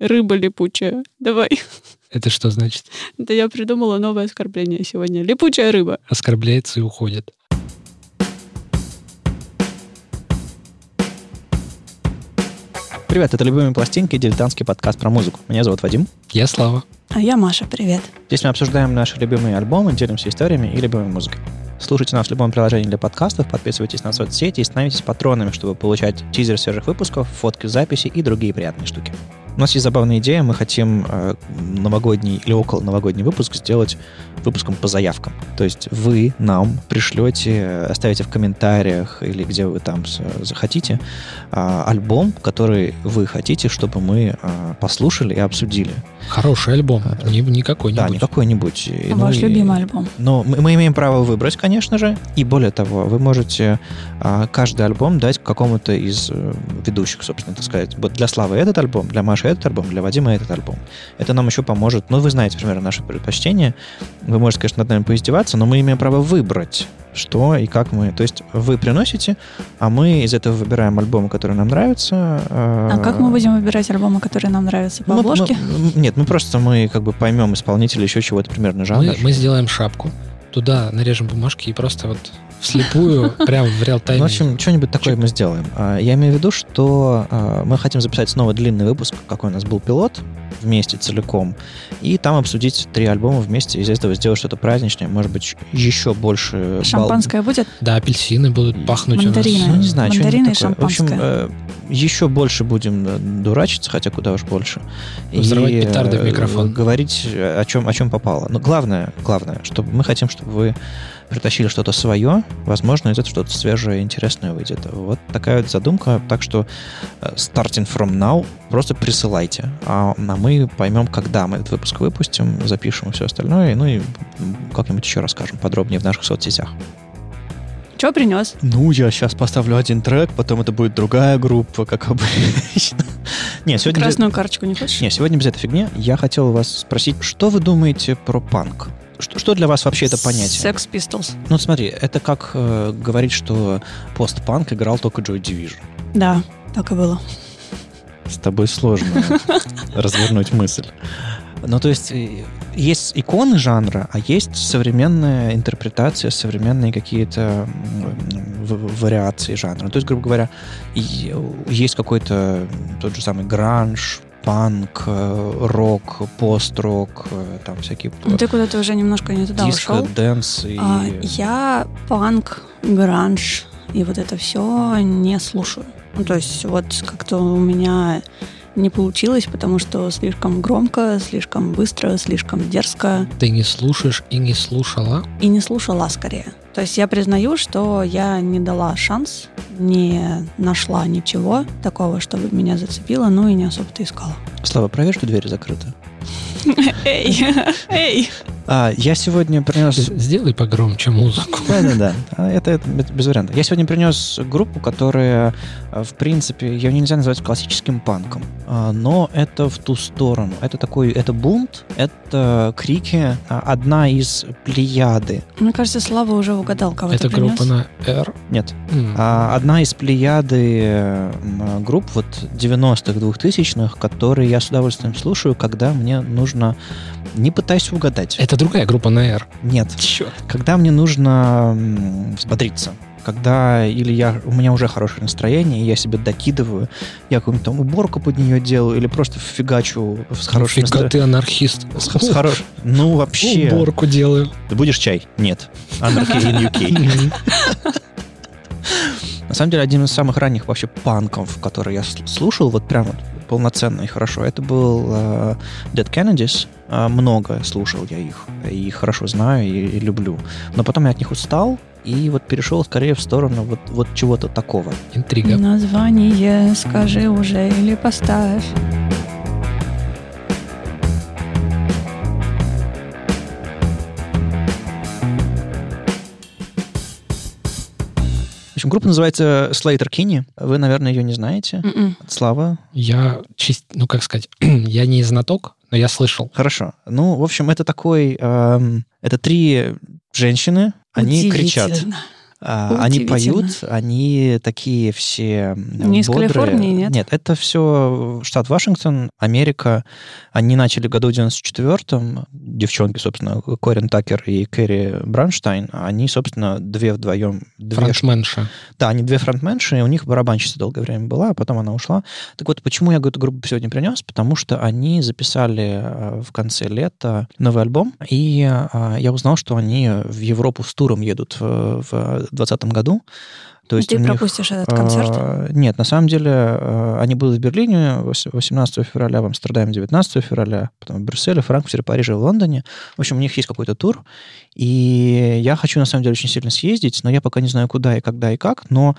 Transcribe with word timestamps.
Рыба 0.00 0.36
липучая. 0.36 1.02
Давай. 1.18 1.48
Это 2.10 2.30
что 2.30 2.50
значит? 2.50 2.84
Да 3.18 3.34
я 3.34 3.48
придумала 3.48 3.98
новое 3.98 4.26
оскорбление 4.26 4.84
сегодня. 4.84 5.22
Липучая 5.22 5.72
рыба. 5.72 5.98
Оскорбляется 6.08 6.78
и 6.78 6.82
уходит. 6.82 7.32
Привет, 13.08 13.34
это 13.34 13.42
«Любимые 13.42 13.72
пластинки» 13.72 14.16
дилетантский 14.18 14.64
подкаст 14.64 15.00
про 15.00 15.10
музыку. 15.10 15.40
Меня 15.48 15.64
зовут 15.64 15.82
Вадим. 15.82 16.06
Я 16.30 16.46
Слава. 16.46 16.84
А 17.08 17.20
я 17.20 17.36
Маша, 17.36 17.64
привет. 17.64 18.02
Здесь 18.28 18.44
мы 18.44 18.50
обсуждаем 18.50 18.94
наши 18.94 19.18
любимые 19.18 19.56
альбомы, 19.56 19.94
делимся 19.94 20.28
историями 20.28 20.72
и 20.72 20.80
любимой 20.80 21.08
музыкой. 21.08 21.40
Слушайте 21.80 22.14
нас 22.14 22.28
в 22.28 22.30
любом 22.30 22.52
приложении 22.52 22.86
для 22.86 22.98
подкастов, 22.98 23.48
подписывайтесь 23.50 24.04
на 24.04 24.12
соцсети 24.12 24.60
и 24.60 24.64
становитесь 24.64 25.00
патронами, 25.00 25.50
чтобы 25.50 25.74
получать 25.74 26.22
тизер 26.32 26.58
свежих 26.58 26.86
выпусков, 26.86 27.26
фотки 27.28 27.66
записи 27.66 28.08
и 28.08 28.22
другие 28.22 28.52
приятные 28.52 28.86
штуки. 28.86 29.12
У 29.58 29.60
нас 29.60 29.72
есть 29.72 29.82
забавная 29.82 30.18
идея, 30.18 30.44
мы 30.44 30.54
хотим 30.54 31.04
э, 31.08 31.34
новогодний 31.58 32.40
или 32.46 32.52
около 32.52 32.80
новогодний 32.80 33.24
выпуск 33.24 33.56
сделать 33.56 33.98
выпуском 34.44 34.74
по 34.74 34.88
заявкам. 34.88 35.32
То 35.56 35.64
есть 35.64 35.88
вы 35.90 36.32
нам 36.38 36.78
пришлете, 36.88 37.86
оставите 37.88 38.24
в 38.24 38.28
комментариях 38.28 39.22
или 39.22 39.44
где 39.44 39.66
вы 39.66 39.80
там 39.80 40.04
захотите 40.42 41.00
э, 41.52 41.82
альбом, 41.86 42.32
который 42.42 42.94
вы 43.04 43.26
хотите, 43.26 43.68
чтобы 43.68 44.00
мы 44.00 44.36
э, 44.40 44.74
послушали 44.80 45.34
и 45.34 45.40
обсудили. 45.40 45.92
Хороший 46.28 46.74
альбом, 46.74 47.02
не, 47.24 47.40
не 47.40 47.62
какой-нибудь. 47.62 48.06
Да, 48.06 48.08
не 48.08 48.18
какой-нибудь. 48.18 48.90
А 48.92 49.14
ну, 49.14 49.16
ваш 49.16 49.36
и, 49.36 49.40
любимый 49.40 49.78
альбом. 49.78 50.08
Но 50.18 50.44
мы, 50.44 50.60
мы 50.60 50.74
имеем 50.74 50.94
право 50.94 51.22
выбрать, 51.22 51.56
конечно 51.56 51.98
же, 51.98 52.16
и 52.36 52.44
более 52.44 52.70
того, 52.70 53.04
вы 53.04 53.18
можете 53.18 53.78
э, 54.20 54.46
каждый 54.52 54.84
альбом 54.84 55.18
дать 55.18 55.38
какому-то 55.38 55.92
из 55.92 56.30
э, 56.30 56.54
ведущих, 56.86 57.22
собственно, 57.22 57.56
так 57.56 57.64
сказать. 57.64 57.96
Вот 57.98 58.12
для 58.12 58.28
Славы 58.28 58.56
этот 58.56 58.78
альбом, 58.78 59.08
для 59.08 59.22
Маши 59.22 59.48
этот 59.48 59.66
альбом, 59.66 59.88
для 59.88 60.02
Вадима 60.02 60.34
этот 60.34 60.50
альбом. 60.50 60.76
Это 61.18 61.32
нам 61.32 61.46
еще 61.46 61.62
поможет. 61.62 62.10
Ну, 62.10 62.20
вы 62.20 62.30
знаете, 62.30 62.58
примерно, 62.58 62.82
наши 62.82 63.02
предпочтения. 63.02 63.74
Вы 64.28 64.38
можете, 64.38 64.60
конечно, 64.60 64.82
над 64.82 64.90
нами 64.90 65.02
поиздеваться, 65.02 65.56
но 65.56 65.64
мы 65.64 65.80
имеем 65.80 65.96
право 65.96 66.20
выбрать, 66.20 66.86
что 67.14 67.56
и 67.56 67.66
как 67.66 67.92
мы. 67.92 68.12
То 68.12 68.22
есть 68.22 68.42
вы 68.52 68.76
приносите, 68.76 69.38
а 69.78 69.88
мы 69.88 70.22
из 70.22 70.34
этого 70.34 70.54
выбираем 70.54 70.98
альбомы, 70.98 71.30
которые 71.30 71.56
нам 71.56 71.68
нравятся. 71.68 72.42
А 72.50 73.00
как 73.02 73.18
мы 73.18 73.30
будем 73.30 73.54
выбирать 73.54 73.90
альбомы, 73.90 74.20
которые 74.20 74.50
нам 74.50 74.66
нравятся 74.66 75.02
по 75.02 75.14
ну, 75.14 75.20
обложке? 75.20 75.56
Мы, 75.56 76.00
нет, 76.00 76.18
мы 76.18 76.26
просто 76.26 76.58
мы 76.58 76.88
как 76.92 77.02
бы 77.02 77.12
поймем 77.12 77.54
исполнителя 77.54 78.02
еще 78.02 78.20
чего-то 78.20 78.50
примерно 78.50 78.84
жанр. 78.84 79.02
Мы, 79.02 79.16
мы 79.22 79.32
сделаем 79.32 79.66
шапку, 79.66 80.10
туда 80.52 80.90
нарежем 80.92 81.26
бумажки 81.26 81.70
и 81.70 81.72
просто 81.72 82.08
вот 82.08 82.18
вслепую, 82.60 83.30
прямо 83.46 83.68
в 83.68 83.82
реал-тайме. 83.82 84.18
Ну, 84.18 84.24
в 84.24 84.30
общем, 84.30 84.58
что-нибудь 84.58 84.90
такое 84.90 85.16
мы 85.16 85.28
сделаем. 85.28 85.64
А, 85.76 85.98
я 85.98 86.14
имею 86.14 86.34
в 86.34 86.36
виду, 86.36 86.50
что 86.50 87.26
а, 87.30 87.64
мы 87.64 87.78
хотим 87.78 88.00
записать 88.00 88.28
снова 88.28 88.54
длинный 88.54 88.84
выпуск, 88.84 89.14
какой 89.26 89.50
у 89.50 89.52
нас 89.52 89.64
был 89.64 89.80
пилот, 89.80 90.20
вместе 90.62 90.96
целиком, 90.96 91.54
и 92.00 92.18
там 92.18 92.36
обсудить 92.36 92.88
три 92.92 93.06
альбома 93.06 93.40
вместе, 93.40 93.80
из 93.80 93.88
этого 93.88 94.14
сделать 94.14 94.38
что-то 94.38 94.56
праздничное, 94.56 95.08
может 95.08 95.30
быть, 95.30 95.56
еще 95.72 96.14
больше... 96.14 96.80
Шампанское 96.82 97.42
бал... 97.42 97.46
будет? 97.52 97.68
Да, 97.80 97.96
апельсины 97.96 98.50
будут 98.50 98.86
пахнуть 98.86 99.24
Мандарины. 99.24 99.56
у 99.56 99.66
нас. 99.66 99.68
Ну, 99.68 99.76
не 99.76 99.88
знаю, 99.88 100.12
Мандарины 100.12 100.50
и 100.50 100.54
такое. 100.54 100.74
В 100.74 100.84
общем, 100.84 101.08
шампанское. 101.08 101.20
э, 101.20 101.50
еще 101.90 102.28
больше 102.28 102.64
будем 102.64 103.06
э, 103.06 103.18
дурачиться, 103.18 103.90
хотя 103.90 104.10
куда 104.10 104.32
уж 104.32 104.44
больше. 104.44 104.80
Взрывать 105.32 105.72
и, 105.72 105.82
петарды 105.82 106.18
в 106.18 106.22
э, 106.22 106.26
микрофон. 106.26 106.72
Говорить 106.72 107.28
о 107.34 107.64
чем, 107.64 107.88
о 107.88 107.92
чем 107.92 108.10
попало. 108.10 108.46
Но 108.48 108.58
главное, 108.58 109.12
главное, 109.24 109.60
чтобы 109.62 109.92
мы 109.92 110.04
хотим, 110.04 110.28
чтобы 110.28 110.50
вы 110.50 110.74
притащили 111.28 111.68
что-то 111.68 111.92
свое, 111.92 112.42
возможно, 112.64 113.10
из 113.10 113.18
этого 113.18 113.30
что-то 113.30 113.50
свежее 113.50 114.00
и 114.00 114.02
интересное 114.02 114.52
выйдет. 114.52 114.80
Вот 114.90 115.18
такая 115.32 115.62
вот 115.62 115.70
задумка. 115.70 116.20
Так 116.28 116.42
что 116.42 116.66
э, 117.20 117.32
starting 117.36 117.86
from 117.86 118.10
now 118.10 118.46
просто 118.70 118.94
присылайте. 118.94 119.70
А, 119.86 120.14
а 120.16 120.36
мы 120.36 120.68
поймем, 120.76 121.06
когда 121.06 121.46
мы 121.46 121.58
этот 121.58 121.70
выпуск 121.70 122.00
выпустим, 122.00 122.66
запишем 122.66 123.10
и 123.10 123.12
все 123.12 123.26
остальное, 123.26 123.74
ну 123.74 123.86
и 123.86 124.00
как-нибудь 124.74 125.04
еще 125.04 125.20
расскажем 125.20 125.58
подробнее 125.58 126.00
в 126.00 126.04
наших 126.04 126.24
соцсетях. 126.24 126.70
Что 127.98 128.12
принес? 128.12 128.54
Ну, 128.62 128.92
я 128.92 129.10
сейчас 129.10 129.34
поставлю 129.34 129.76
один 129.76 130.02
трек, 130.02 130.30
потом 130.36 130.60
это 130.60 130.70
будет 130.70 130.94
другая 130.94 131.36
группа, 131.36 131.84
как 131.84 132.08
обычно. 132.08 133.04
Не, 133.64 133.76
сегодня... 133.76 134.00
Красную 134.00 134.30
карточку 134.30 134.66
не 134.66 134.76
хочешь? 134.76 135.00
Не, 135.00 135.10
сегодня 135.10 135.36
без 135.36 135.46
этой 135.46 135.58
фигни. 135.58 135.88
Я 135.96 136.16
хотел 136.16 136.52
вас 136.52 136.68
спросить, 136.68 137.16
что 137.20 137.50
вы 137.50 137.58
думаете 137.58 138.14
про 138.14 138.40
панк? 138.40 138.90
Что, 139.18 139.38
что 139.38 139.54
для 139.54 139.66
вас 139.66 139.84
вообще 139.84 140.06
это 140.06 140.16
понятие? 140.18 140.72
Sex 140.72 140.88
Pistols. 140.90 141.34
Ну, 141.48 141.58
смотри, 141.58 141.86
это 141.86 142.20
как 142.20 142.50
э, 142.54 142.92
говорить, 142.92 143.32
что 143.32 143.82
постпанк 144.16 144.72
играл 144.72 144.98
только 144.98 145.22
Joy 145.22 145.40
Division. 145.40 145.78
Да, 146.14 146.42
так 146.74 146.92
и 146.92 146.94
было. 146.94 147.20
С 148.26 148.36
тобой 148.36 148.68
сложно 148.68 149.24
развернуть 149.94 150.52
мысль. 150.52 150.86
Ну, 151.66 151.80
то 151.80 151.88
есть, 151.88 152.12
есть 152.76 153.12
иконы 153.16 153.58
жанра, 153.58 154.08
а 154.12 154.18
есть 154.20 154.54
современная 154.54 155.54
интерпретация, 155.54 156.30
современные 156.30 156.92
какие-то 156.92 157.68
вариации 158.68 159.54
жанра. 159.54 159.88
То 159.88 159.96
есть, 159.96 160.06
грубо 160.06 160.22
говоря, 160.22 160.50
есть 160.94 161.96
какой-то 161.96 162.68
тот 163.00 163.16
же 163.16 163.22
самый 163.22 163.44
гранж, 163.44 164.20
панк, 164.44 165.04
рок, 165.06 166.22
пост-рок, 166.38 167.26
там 167.64 167.76
всякие... 167.78 168.12
Ну, 168.24 168.36
ты 168.36 168.46
куда-то 168.48 168.78
уже 168.78 168.94
немножко 168.94 169.32
не 169.32 169.46
туда 169.46 169.66
диско, 169.66 169.92
ушел. 169.92 170.08
dance 170.14 170.64
и... 170.64 170.78
А, 170.80 171.04
я 171.22 171.86
панк, 172.08 172.62
гранж 172.82 173.66
и 173.92 174.04
вот 174.04 174.18
это 174.18 174.36
все 174.36 174.98
не 174.98 175.38
слушаю. 175.38 175.86
Ну, 176.14 176.24
то 176.24 176.34
есть 176.34 176.64
вот 176.64 176.86
как-то 177.06 177.38
у 177.38 177.56
меня 177.56 178.22
не 178.76 178.90
получилось, 178.90 179.46
потому 179.50 179.78
что 179.78 180.10
слишком 180.10 180.60
громко, 180.60 181.18
слишком 181.20 181.72
быстро, 181.72 182.16
слишком 182.16 182.68
дерзко. 182.70 183.26
Ты 183.38 183.50
не 183.50 183.62
слушаешь 183.62 184.22
и 184.30 184.38
не 184.38 184.54
слушала? 184.54 185.24
И 185.40 185.48
не 185.48 185.60
слушала 185.60 186.08
скорее. 186.08 186.46
То 186.74 186.82
есть 186.82 186.96
я 186.96 187.08
признаю, 187.08 187.56
что 187.56 188.02
я 188.02 188.40
не 188.40 188.60
дала 188.60 188.94
шанс, 188.96 189.48
не 189.78 190.46
нашла 190.58 191.06
ничего 191.06 191.64
такого, 191.82 192.20
чтобы 192.20 192.48
меня 192.54 192.76
зацепило, 192.76 193.28
ну 193.28 193.48
и 193.48 193.54
не 193.54 193.64
особо-то 193.64 194.02
искала. 194.02 194.36
Слава, 194.62 194.88
проверь, 194.88 195.14
что 195.14 195.26
дверь 195.26 195.48
закрыта. 195.48 195.92
Эй, 197.04 197.44
эй. 197.88 198.30
А, 198.70 198.92
я 198.98 199.14
сегодня 199.14 199.62
принес... 199.62 199.96
Сделай 199.96 200.52
погромче 200.52 201.10
музыку. 201.10 201.58
Да-да-да, 201.66 202.12
это, 202.50 202.72
это 202.72 202.86
без 202.90 203.26
вариантов. 203.26 203.56
Я 203.56 203.62
сегодня 203.62 203.86
принес 203.86 204.38
группу, 204.44 204.78
которая, 204.78 205.54
в 205.90 206.12
принципе, 206.14 206.68
ее 206.68 206.92
нельзя 206.92 207.16
назвать 207.16 207.42
классическим 207.42 207.98
панком, 207.98 208.42
а, 208.66 208.92
но 208.92 209.30
это 209.32 209.70
в 209.70 209.78
ту 209.78 209.96
сторону. 209.96 210.52
Это 210.60 210.76
такой, 210.76 211.12
это 211.12 211.32
бунт, 211.32 211.86
это 211.96 212.74
крики, 212.76 213.38
а, 213.48 213.60
одна 213.60 214.06
из 214.06 214.44
плеяды. 214.66 215.42
Мне 215.58 215.72
кажется, 215.72 216.00
Слава 216.00 216.34
уже 216.34 216.52
угадал, 216.54 216.92
кого 216.92 217.14
Это 217.14 217.30
группа 217.30 217.64
на 217.64 217.86
R? 218.06 218.34
Нет. 218.50 218.74
А, 219.16 219.56
Одна 219.56 219.80
из 219.80 219.94
плеяды 219.94 221.32
групп 221.80 222.04
вот 222.14 222.26
90-х, 222.54 223.18
2000-х, 223.18 223.96
которые 223.98 224.50
я 224.50 224.60
с 224.60 224.68
удовольствием 224.68 225.14
слушаю, 225.14 225.54
когда 225.54 225.94
мне 225.94 226.20
нужно... 226.20 226.76
Не 227.34 227.50
пытайся 227.50 227.94
угадать. 227.94 228.36
Это 228.36 228.57
другая 228.58 228.84
группа 228.86 229.08
на 229.10 229.20
R. 229.20 229.46
Нет. 229.62 229.94
Черт. 229.96 230.32
Когда 230.48 230.76
мне 230.76 230.90
нужно 230.90 231.76
взбодриться, 232.36 232.92
когда 233.24 233.86
или 233.86 234.12
я, 234.12 234.40
у 234.44 234.52
меня 234.52 234.72
уже 234.72 234.88
хорошее 234.88 235.22
настроение, 235.22 235.86
я 235.86 235.96
себе 235.96 236.18
докидываю, 236.18 236.88
я 237.30 237.38
какую-нибудь 237.40 237.64
там 237.64 237.80
уборку 237.80 238.20
под 238.20 238.38
нее 238.38 238.60
делаю, 238.60 238.96
или 238.96 239.06
просто 239.06 239.38
фигачу 239.38 240.24
с 240.30 240.46
хорошим 240.46 240.74
Фига 240.74 240.82
настроением. 240.82 241.10
ты 241.10 241.20
анархист. 241.20 241.86
С, 241.98 242.04
с 242.04 242.32
хорош- 242.32 242.64
Ну, 242.84 243.16
вообще. 243.16 243.68
Уборку 243.70 244.06
делаю. 244.06 244.50
Ты 244.68 244.74
будешь 244.74 244.98
чай? 244.98 245.26
Нет. 245.36 245.68
Anarchy 246.00 246.40
in 246.42 246.72
UK. 246.72 247.32
На 249.48 249.54
самом 249.54 249.70
деле, 249.70 249.82
один 249.82 250.04
из 250.04 250.12
самых 250.12 250.36
ранних 250.36 250.66
вообще 250.68 250.86
панков, 250.86 251.58
который 251.60 251.94
я 251.94 252.02
слушал, 252.26 252.68
вот 252.70 252.86
прям 252.86 253.04
вот 253.04 253.16
полноценно 253.48 254.02
и 254.02 254.06
хорошо, 254.06 254.44
это 254.44 254.62
был 254.62 255.06
э, 255.08 255.54
Dead 255.92 256.10
Kennedys. 256.10 256.66
Э, 256.88 257.08
много 257.08 257.62
слушал 257.64 258.06
я 258.10 258.18
их, 258.18 258.46
и 258.70 258.90
хорошо 258.90 259.26
знаю, 259.26 259.66
и, 259.66 259.70
и 259.70 260.00
люблю. 260.00 260.38
Но 260.76 260.84
потом 260.84 261.04
я 261.04 261.10
от 261.10 261.18
них 261.18 261.30
устал, 261.30 261.78
и 262.04 262.30
вот 262.30 262.42
перешел 262.42 262.84
скорее 262.84 263.14
в 263.14 263.20
сторону 263.20 263.62
вот, 263.62 263.80
вот 263.88 264.08
чего-то 264.14 264.48
такого. 264.48 264.92
Интрига. 265.14 265.56
Название 265.56 266.74
скажи 266.74 267.28
уже 267.28 267.68
или 267.68 267.94
поставь. 267.94 268.64
Общем, 278.78 278.90
группа 278.90 279.06
называется 279.06 279.70
Slater 279.72 280.08
Kinney. 280.10 280.42
Вы, 280.56 280.78
наверное, 280.78 281.12
ее 281.12 281.22
не 281.22 281.34
знаете. 281.34 281.80
М-м. 281.84 282.16
Слава. 282.26 282.78
Я 282.92 283.42
чист, 283.56 283.84
ну 283.94 284.06
как 284.06 284.22
сказать, 284.22 284.48
я 284.60 285.06
не 285.06 285.22
знаток, 285.22 285.76
но 285.90 285.96
я 285.96 286.08
слышал. 286.08 286.50
Хорошо. 286.54 286.92
Ну, 287.06 287.36
в 287.36 287.42
общем, 287.42 287.70
это 287.70 287.84
такой... 287.84 288.36
эм, 288.40 289.04
это 289.20 289.38
три 289.38 289.94
женщины, 290.32 290.92
они 291.12 291.50
кричат. 291.50 292.04
Удивительно. 292.60 292.98
А, 293.00 293.04
Они 293.04 293.20
поют, 293.20 293.66
они 293.88 294.58
такие 294.62 295.12
все 295.12 295.74
Не 295.76 296.20
из 296.20 296.26
бодрые. 296.26 296.48
Калифорнии, 296.48 296.92
нет? 296.92 297.10
Нет, 297.10 297.28
это 297.30 297.54
все 297.54 298.40
штат 298.42 298.68
Вашингтон, 298.68 299.30
Америка. 299.38 300.04
Они 300.52 300.74
начали 300.74 301.06
в 301.06 301.10
году 301.10 301.28
в 301.28 301.30
94-м. 301.30 302.46
Девчонки, 302.50 303.18
собственно, 303.18 303.62
Корин 303.80 304.08
Такер 304.08 304.42
и 304.46 304.64
Кэрри 304.64 305.20
Бранштайн, 305.24 305.88
они, 305.92 306.26
собственно, 306.26 306.78
две 306.80 307.12
вдвоем... 307.12 307.62
Две 307.78 307.96
Фронтменша. 307.96 308.68
Да, 308.98 309.08
они 309.08 309.22
две 309.22 309.38
фронтменши, 309.38 309.98
и 309.98 310.02
у 310.02 310.08
них 310.08 310.24
барабанщица 310.24 310.78
долгое 310.78 311.02
время 311.02 311.26
была, 311.26 311.50
а 311.50 311.54
потом 311.54 311.78
она 311.78 311.94
ушла. 311.94 312.24
Так 312.56 312.66
вот, 312.66 312.82
почему 312.82 313.12
я 313.12 313.18
эту 313.18 313.38
группу 313.38 313.66
сегодня 313.68 313.88
принес? 313.88 314.22
Потому 314.22 314.56
что 314.56 314.82
они 314.82 315.22
записали 315.22 316.00
э, 316.02 316.42
в 316.44 316.50
конце 316.52 316.88
лета 316.88 317.46
новый 317.58 317.82
альбом, 317.84 318.14
и 318.28 318.68
э, 318.68 319.16
я 319.20 319.32
узнал, 319.32 319.56
что 319.56 319.76
они 319.76 320.10
в 320.24 320.40
Европу 320.40 320.82
с 320.82 320.92
туром 320.94 321.20
едут 321.20 321.56
в 321.60 322.47
2020 322.54 322.84
году. 322.92 323.22
То 323.88 323.96
есть 323.96 324.10
Ты 324.10 324.16
у 324.16 324.18
них, 324.18 324.28
пропустишь 324.28 324.70
этот 324.70 324.94
концерт? 324.94 325.30
э, 325.34 325.68
Нет, 325.72 325.96
на 325.96 326.04
самом 326.04 326.28
деле 326.28 326.50
э, 326.50 327.18
они 327.20 327.34
будут 327.34 327.56
в 327.56 327.60
Берлине 327.60 328.18
вос- 328.20 328.48
18 328.52 329.02
февраля, 329.06 329.40
в 329.40 329.46
Амстердаме 329.46 329.92
19 329.94 330.44
февраля, 330.44 330.90
потом 330.98 331.16
в 331.16 331.24
Брюсселе, 331.24 331.62
Франкфурте, 331.62 332.02
Париже, 332.02 332.34
в 332.34 332.42
Лондоне. 332.42 332.84
В 333.16 333.20
общем, 333.20 333.38
у 333.38 333.40
них 333.40 333.56
есть 333.56 333.66
какой-то 333.66 333.94
тур, 333.94 334.24
и 334.74 335.58
я 335.62 335.74
хочу, 335.76 335.98
на 336.00 336.04
самом 336.06 336.22
деле, 336.24 336.32
очень 336.32 336.50
сильно 336.50 336.70
съездить, 336.70 337.20
но 337.24 337.30
я 337.30 337.40
пока 337.40 337.60
не 337.62 337.68
знаю, 337.68 337.88
куда 337.88 338.18
и 338.18 338.20
когда 338.20 338.52
и 338.52 338.56
как, 338.58 338.90
но 338.90 339.16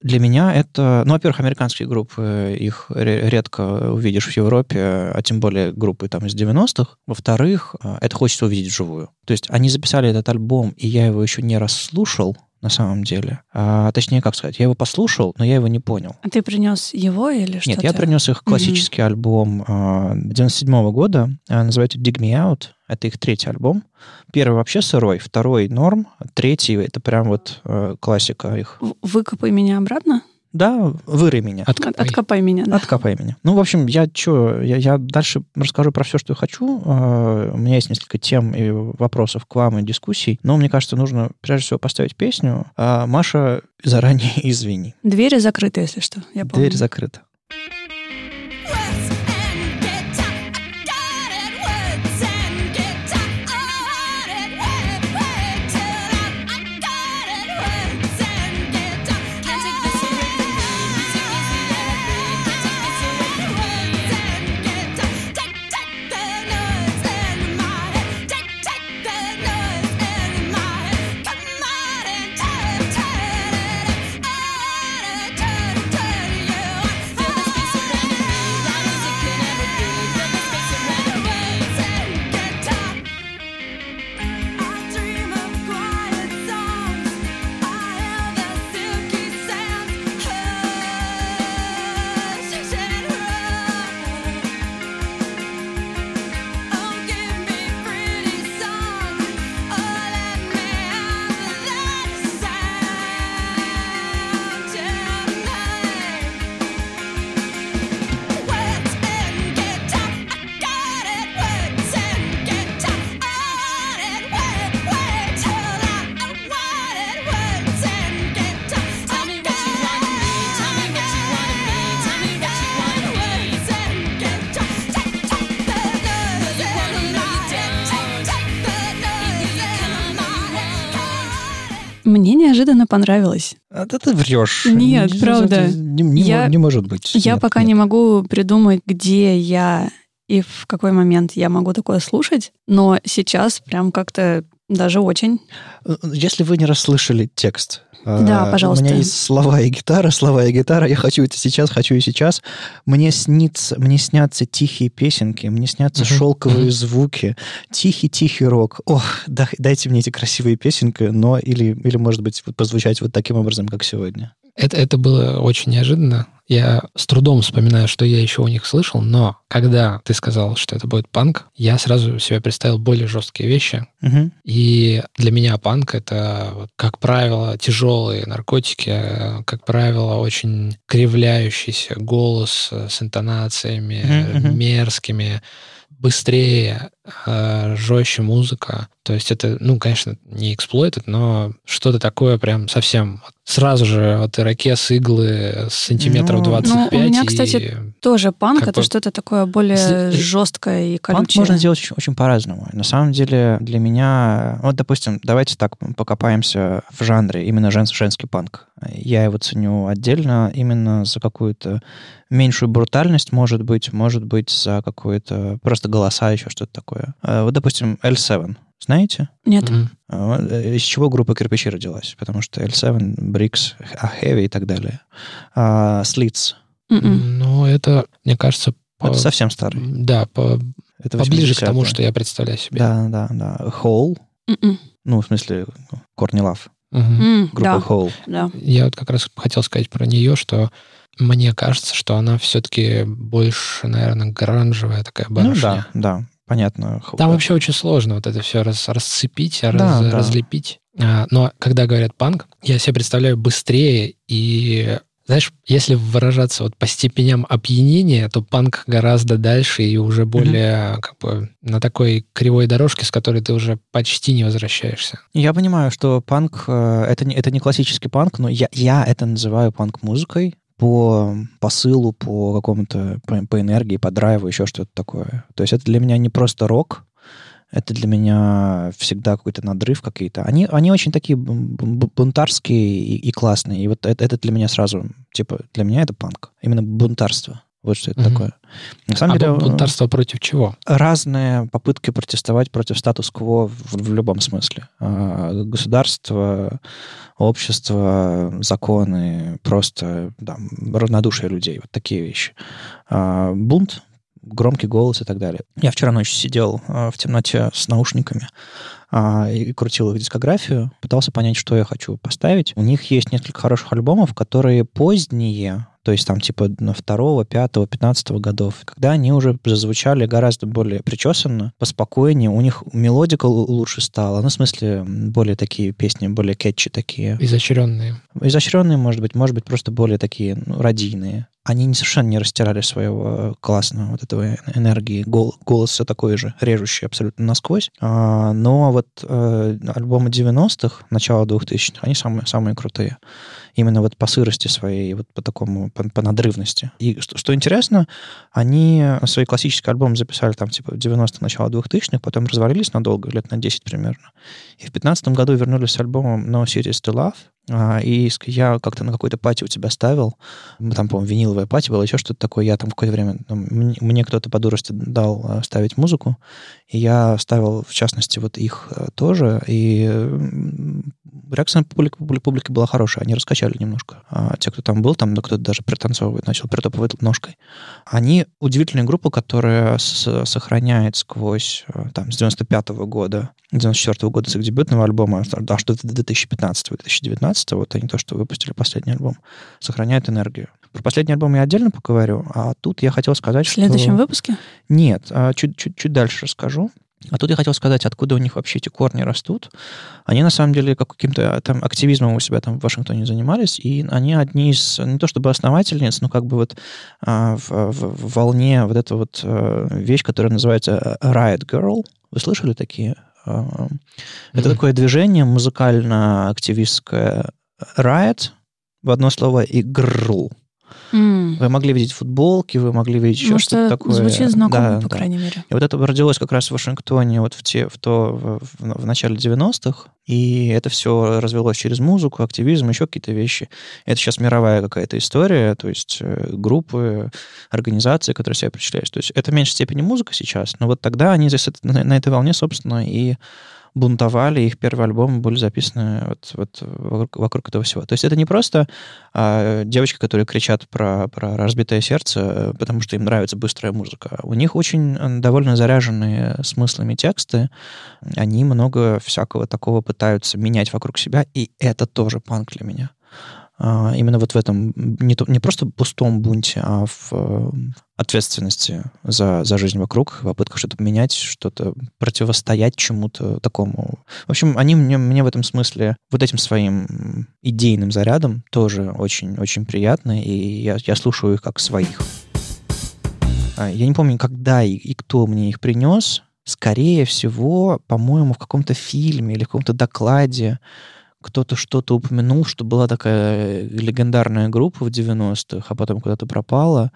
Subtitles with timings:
[0.00, 4.78] для меня это, ну, во-первых, американские группы, их ре- редко увидишь в Европе,
[5.14, 6.96] а тем более группы там из 90-х.
[7.06, 9.08] Во-вторых, э, это хочется увидеть вживую.
[9.26, 13.04] То есть они записали этот альбом, и я его еще не раз слушал, на самом
[13.04, 13.42] деле.
[13.52, 16.16] А, точнее, как сказать, я его послушал, но я его не понял.
[16.22, 17.70] А ты принес его или что?
[17.70, 22.70] Нет, я принес их классический альбом а, 97 года, а, называется Dig Me Out.
[22.88, 23.84] Это их третий альбом.
[24.32, 28.78] Первый вообще сырой, второй норм, третий это прям вот э, классика их.
[29.00, 30.22] Выкопай меня обратно?
[30.54, 31.64] Да, выры меня.
[31.66, 32.06] Откопай.
[32.06, 32.76] Откопай меня, да.
[32.76, 33.36] Откопай меня.
[33.42, 36.80] Ну, в общем, я что, я, я дальше расскажу про все, что я хочу.
[36.84, 40.94] Э, У меня есть несколько тем и вопросов к вам и дискуссий, но мне кажется,
[40.96, 42.66] нужно прежде всего поставить песню.
[42.76, 44.94] А, Маша, заранее извини.
[45.02, 46.20] Двери закрыты, если что.
[46.34, 46.66] Я помню.
[46.66, 47.22] Дверь закрыта.
[132.84, 133.56] Неожиданно понравилось.
[133.70, 134.66] А да ты врешь.
[134.66, 135.68] Нет, Не- правда.
[135.68, 137.12] Не, не Я- не может быть.
[137.14, 137.68] Я Нет, пока нет.
[137.68, 139.90] не могу придумать, где я
[140.28, 145.40] и в какой момент я могу такое слушать, но сейчас прям как-то даже очень.
[146.02, 148.84] Если вы не расслышали текст, Да, а, пожалуйста.
[148.84, 150.86] У меня есть слова и гитара, слова и гитара.
[150.86, 152.42] Я хочу это сейчас, хочу и сейчас.
[152.86, 156.70] Мне снится, мне снятся тихие песенки, мне снятся Мгм, шелковые мгм.
[156.72, 157.36] звуки,
[157.70, 158.80] тихий-тихий рок.
[158.84, 163.12] Ох, да- дайте мне эти красивые песенки, но или, или может быть, вот позвучать вот
[163.12, 164.34] таким образом, как сегодня.
[164.56, 166.26] Это, это было очень неожиданно.
[166.46, 170.76] Я с трудом вспоминаю, что я еще у них слышал, но когда ты сказал, что
[170.76, 173.86] это будет панк, я сразу себе представил более жесткие вещи.
[174.02, 174.30] Мгм.
[174.44, 177.56] И для меня панк— это, как правило,
[177.94, 184.58] тяжелые наркотики, э, как правило, очень кривляющийся голос э, с интонациями мгм.
[184.58, 185.40] мерзкими,
[185.90, 186.90] быстрее,
[187.26, 188.88] э, жестче музыка.
[189.04, 194.38] То есть это, ну, конечно, не эксплойт, но что-то такое прям совсем сразу же вот
[194.38, 196.92] ирокез, иглы сантиметров Ну, 25.
[196.92, 200.82] ну, у меня, и- кстати, Тоже панк Как это бы- что-то такое более Если- жесткое
[200.88, 201.40] и Панк колючее.
[201.40, 202.68] можно сделать очень, очень по-разному.
[202.74, 204.58] На самом деле для меня...
[204.62, 208.68] Вот, допустим, давайте так покопаемся в жанре именно жен- женский панк.
[208.92, 211.80] Я его ценю отдельно именно за какую-то
[212.28, 217.14] меньшую брутальность, может быть, может быть, за какое-то просто голоса, еще что-то такое.
[217.22, 218.54] А, Вот, допустим, L7.
[218.84, 219.30] Знаете?
[219.46, 219.64] Нет.
[220.10, 222.16] А, э, Из чего группа «Кирпичи» родилась?
[222.18, 225.00] Потому что L7, Bricks, а Heavy и так далее.
[225.54, 226.56] А, Slits.
[226.98, 227.38] М-м.
[227.38, 229.82] Ну, это, мне кажется, по- Это совсем старый.
[229.84, 230.60] да, по-
[231.02, 231.86] Это поближе к тому, 80-е.
[231.90, 232.78] что я представляю себе.
[232.78, 233.56] Да, да, да.
[233.82, 234.16] Hole.
[234.48, 234.78] М-м.
[235.04, 235.66] Ну, в смысле,
[236.14, 236.68] Корни Лав.
[236.92, 237.22] Мгм.
[237.22, 238.12] М, Группа Да, Hole.
[238.26, 238.50] да.
[238.54, 240.70] Я вот как раз хотел сказать про нее, что
[241.18, 245.62] мне кажется, что она все-таки больше, наверное, гранжевая такая Ну барышня.
[245.62, 247.02] да, да, понятно.
[247.18, 250.10] Там вообще очень сложно вот это все раз, расцепить, Да, раз- да.
[250.12, 250.78] разлепить.
[250.98, 256.86] А, но когда говорят панк, я себе представляю быстрее и знаешь, если выражаться вот по
[256.86, 261.00] степеням опьянения, то панк гораздо дальше и уже более mm-hmm.
[261.00, 265.20] как бы на такой кривой дорожке, с которой ты уже почти не возвращаешься.
[265.32, 269.24] Я понимаю, что панк э, это не, это не классический панк, но я, я это
[269.24, 275.44] называю панк-музыкой по посылу, по какому-то, по, по энергии, по драйву, еще что-то такое.
[275.54, 277.04] То есть это для меня не просто рок,
[277.74, 280.42] это для меня всегда какой-то надрыв какие-то.
[280.42, 283.82] Они, они очень такие бунтарские и, и классные.
[283.82, 286.52] И вот это, это для меня сразу, типа, для меня это панк.
[286.62, 287.62] Именно бунтарство.
[287.82, 288.30] Вот что это угу.
[288.30, 288.52] такое.
[289.08, 290.76] На самом а деле, бунтарство против чего?
[290.86, 294.88] Разные попытки протестовать против статус-кво в, в любом смысле.
[295.00, 296.80] А, государство,
[297.36, 300.56] общество, законы, просто да,
[300.92, 301.80] равнодушие людей.
[301.80, 302.52] Вот такие вещи.
[303.10, 304.02] А, бунт
[304.44, 305.62] громкий голос и так далее.
[305.80, 308.48] Я вчера ночью сидел э, в темноте с наушниками
[309.10, 312.72] а, и крутил их дискографию, пытался понять, что я хочу поставить.
[312.74, 317.86] У них есть несколько хороших альбомов, которые поздние, то есть там типа на второго, пятого,
[317.86, 324.42] пятнадцатого годов, когда они уже зазвучали гораздо более причесанно, поспокойнее, у них мелодика лучше стала,
[324.42, 327.38] ну, в смысле, более такие песни, более кетчи такие.
[327.40, 328.16] Изощренные.
[328.40, 333.56] Изощренные, может быть, может быть, просто более такие ну, радийные они совершенно не растирали своего
[333.60, 335.24] классного вот этого энергии.
[335.26, 337.90] Гол, голос все такой же, режущий абсолютно насквозь.
[338.00, 343.16] А, но вот э, альбомы 90-х, начала 2000-х, они самые, самые крутые.
[343.76, 346.92] Именно вот по сырости своей, вот по такому, по, по надрывности.
[346.98, 348.06] И что, что интересно,
[348.52, 353.50] они свои классические альбомы записали там типа в 90-х, начало 2000-х, потом развалились надолго, лет
[353.50, 354.32] на 10 примерно.
[354.78, 357.53] И в 15 году вернулись с альбомом No Cities to Love, а,
[358.02, 360.36] и я как-то на какой-то пати у тебя ставил,
[360.78, 362.64] там, по-моему, виниловая пати была, еще что-то такое.
[362.64, 363.56] Я там какое-то время, ну,
[364.00, 366.36] мне, кто-то по дурости дал а, ставить музыку,
[366.98, 370.28] я ставил, в частности, вот их э, тоже, и
[371.50, 374.22] реакция публики, публики была хорошая, они раскачали немножко.
[374.28, 377.56] А те, кто там был, там да, кто-то даже пританцовывать начал, притопывать ножкой.
[378.04, 384.30] Они удивительная группа, которая с, сохраняет сквозь, э, там, с 95 -го года, 94 -го
[384.30, 385.48] года с их дебютного альбома, аж
[385.84, 389.36] до 2015-2019, вот они то, что выпустили последний альбом,
[389.80, 390.68] сохраняют энергию.
[390.92, 393.72] Про последний альбом я отдельно поговорю, а тут я хотел сказать, что...
[393.72, 394.22] В следующем что...
[394.22, 394.56] выпуске?
[394.88, 396.83] Нет, а чуть-чуть дальше расскажу.
[397.30, 399.70] А тут я хотел сказать, откуда у них вообще эти корни растут.
[400.24, 404.06] Они на самом деле как каким-то там активизмом у себя там в Вашингтоне занимались, и
[404.10, 406.76] они одни из, не то чтобы основательниц, но как бы вот
[407.20, 412.04] а, в, в, в волне вот эта вот а, вещь, которая называется Riot Girl.
[412.30, 413.16] Вы слышали такие?
[413.44, 413.98] А, mm-hmm.
[414.54, 417.50] Это такое движение музыкально-активистское
[417.96, 418.50] Riot
[419.02, 420.50] в одно слово и Girl.
[421.12, 421.56] Mm.
[421.58, 424.12] Вы могли видеть футболки, вы могли видеть еще что-то такое.
[424.12, 425.16] Звучит знакомо, да, по да.
[425.16, 425.64] крайней мере.
[425.68, 429.06] И вот это родилось как раз в Вашингтоне вот в, те, в, то, в, в
[429.06, 433.68] начале 90-х, и это все развелось через музыку, активизм, еще какие-то вещи.
[434.06, 437.30] Это сейчас мировая какая-то история, то есть э, группы,
[437.70, 439.10] организации, которые себя причисляют.
[439.10, 441.48] То есть это в меньшей степени музыка сейчас, но вот тогда они
[441.82, 443.36] на этой волне, собственно, и
[443.94, 448.04] бунтовали, их первые альбомы были записаны вот, вот вокруг, вокруг этого всего.
[448.04, 448.88] То есть это не просто
[449.32, 454.40] а, девочки, которые кричат про, про разбитое сердце, потому что им нравится быстрая музыка.
[454.42, 457.70] У них очень э, довольно заряженные смыслами тексты,
[458.36, 463.10] они много всякого такого пытаются менять вокруг себя, и это тоже панк для меня.
[463.76, 467.70] А, именно вот в этом не, то, не просто пустом бунте, а в э,
[468.16, 474.20] ответственности за, за жизнь вокруг, в попытках что-то менять, что-то противостоять чему-то такому.
[474.46, 479.86] В общем, они мне, мне в этом смысле вот этим своим идейным зарядом тоже очень-очень
[479.86, 482.22] приятны, и я, я слушаю их как своих.
[483.76, 486.44] А, я не помню, когда и, и кто мне их принес.
[486.64, 490.78] Скорее всего, по-моему, в каком-то фильме или в каком-то докладе
[491.44, 497.12] кто-то что-то упомянул, что была такая легендарная группа в 90-х, а потом куда-то пропала.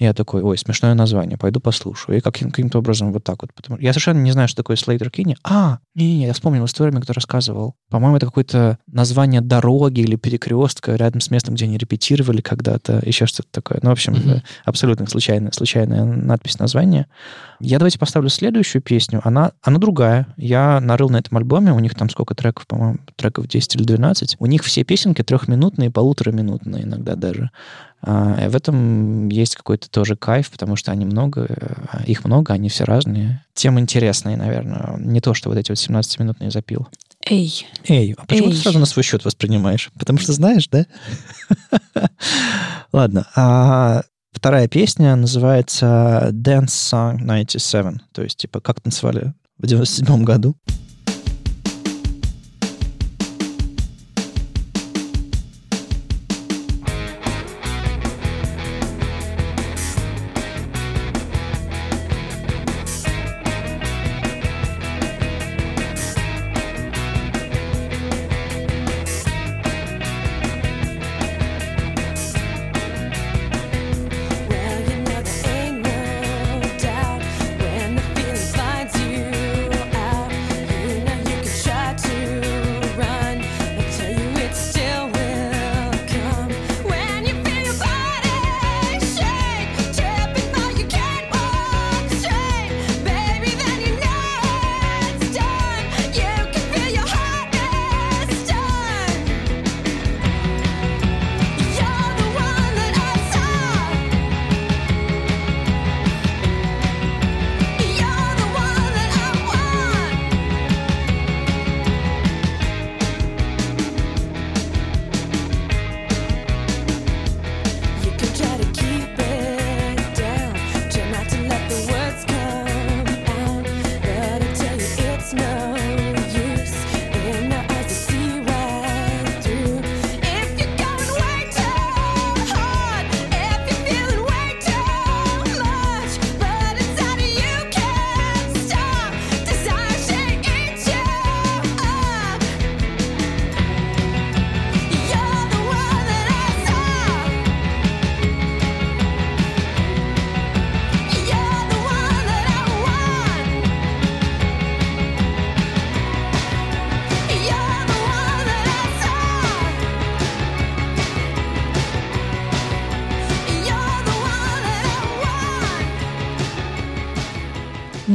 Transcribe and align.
Я 0.00 0.14
такой, 0.14 0.42
ой, 0.42 0.56
смешное 0.56 0.94
название, 0.94 1.36
пойду 1.36 1.60
послушаю. 1.60 2.16
И 2.16 2.20
каким- 2.20 2.70
то 2.70 2.78
образом 2.78 3.12
вот 3.12 3.22
так 3.22 3.42
вот. 3.42 3.52
Потому... 3.52 3.78
Я 3.78 3.92
совершенно 3.92 4.20
не 4.20 4.32
знаю, 4.32 4.48
что 4.48 4.56
такое 4.56 4.76
Слейтер 4.76 5.10
Кинни. 5.10 5.36
А, 5.44 5.78
не-не, 5.94 6.26
я 6.26 6.32
вспомнил 6.32 6.64
историю, 6.64 6.98
кто 7.02 7.12
рассказывал. 7.12 7.74
По-моему, 7.90 8.16
это 8.16 8.24
какое-то 8.24 8.78
название 8.86 9.42
дороги 9.42 10.00
или 10.00 10.16
перекрестка 10.16 10.94
рядом 10.94 11.20
с 11.20 11.30
местом, 11.30 11.54
где 11.54 11.66
они 11.66 11.76
репетировали 11.76 12.40
когда-то, 12.40 13.02
еще 13.04 13.26
что-то 13.26 13.48
такое. 13.50 13.80
Ну, 13.82 13.90
в 13.90 13.92
общем, 13.92 14.14
mm-hmm. 14.14 14.42
абсолютно 14.64 15.06
случайная, 15.06 15.52
случайная 15.52 16.04
надпись 16.04 16.58
названия. 16.58 17.06
Я 17.60 17.78
давайте 17.78 17.98
поставлю 17.98 18.30
следующую 18.30 18.80
песню. 18.80 19.20
Она, 19.22 19.52
она 19.60 19.76
другая. 19.78 20.26
Я 20.38 20.80
нарыл 20.80 21.10
на 21.10 21.18
этом 21.18 21.36
альбоме, 21.36 21.74
у 21.74 21.78
них 21.78 21.94
там 21.94 22.08
сколько 22.08 22.34
треков, 22.34 22.66
по-моему, 22.66 23.00
треков 23.16 23.48
10 23.48 23.76
или 23.76 23.84
12. 23.84 24.36
У 24.38 24.46
них 24.46 24.64
все 24.64 24.82
песенки 24.82 25.22
трехминутные, 25.22 25.90
полутораминутные 25.90 26.84
иногда 26.84 27.16
даже. 27.16 27.50
А, 28.02 28.48
в 28.48 28.56
этом 28.56 29.28
есть 29.28 29.56
какой-то 29.56 29.90
тоже 29.90 30.16
кайф, 30.16 30.50
потому 30.50 30.76
что 30.76 30.90
они 30.90 31.04
много, 31.04 31.46
э, 31.48 32.04
их 32.06 32.24
много, 32.24 32.54
они 32.54 32.68
все 32.68 32.84
разные. 32.84 33.44
Тем 33.54 33.78
интересные, 33.78 34.36
наверное. 34.36 34.96
Не 34.98 35.20
то, 35.20 35.34
что 35.34 35.50
вот 35.50 35.58
эти 35.58 35.70
вот 35.70 35.78
17-минутные 35.78 36.50
запил. 36.50 36.88
Эй. 37.28 37.66
Эй, 37.86 38.14
а 38.16 38.24
почему 38.24 38.48
Эй. 38.48 38.54
ты 38.54 38.58
сразу 38.58 38.78
на 38.78 38.86
свой 38.86 39.02
счет 39.02 39.24
воспринимаешь? 39.24 39.90
Потому 39.98 40.18
что 40.18 40.32
знаешь, 40.32 40.68
да? 40.68 40.86
Ладно. 42.92 43.26
А 43.36 44.02
вторая 44.32 44.68
песня 44.68 45.14
называется 45.16 46.30
Dance 46.32 46.66
Song 46.68 47.18
97. 47.18 47.98
То 48.12 48.22
есть, 48.22 48.38
типа, 48.38 48.60
как 48.60 48.80
танцевали 48.80 49.34
в 49.58 49.66
97 49.66 50.24
году. 50.24 50.56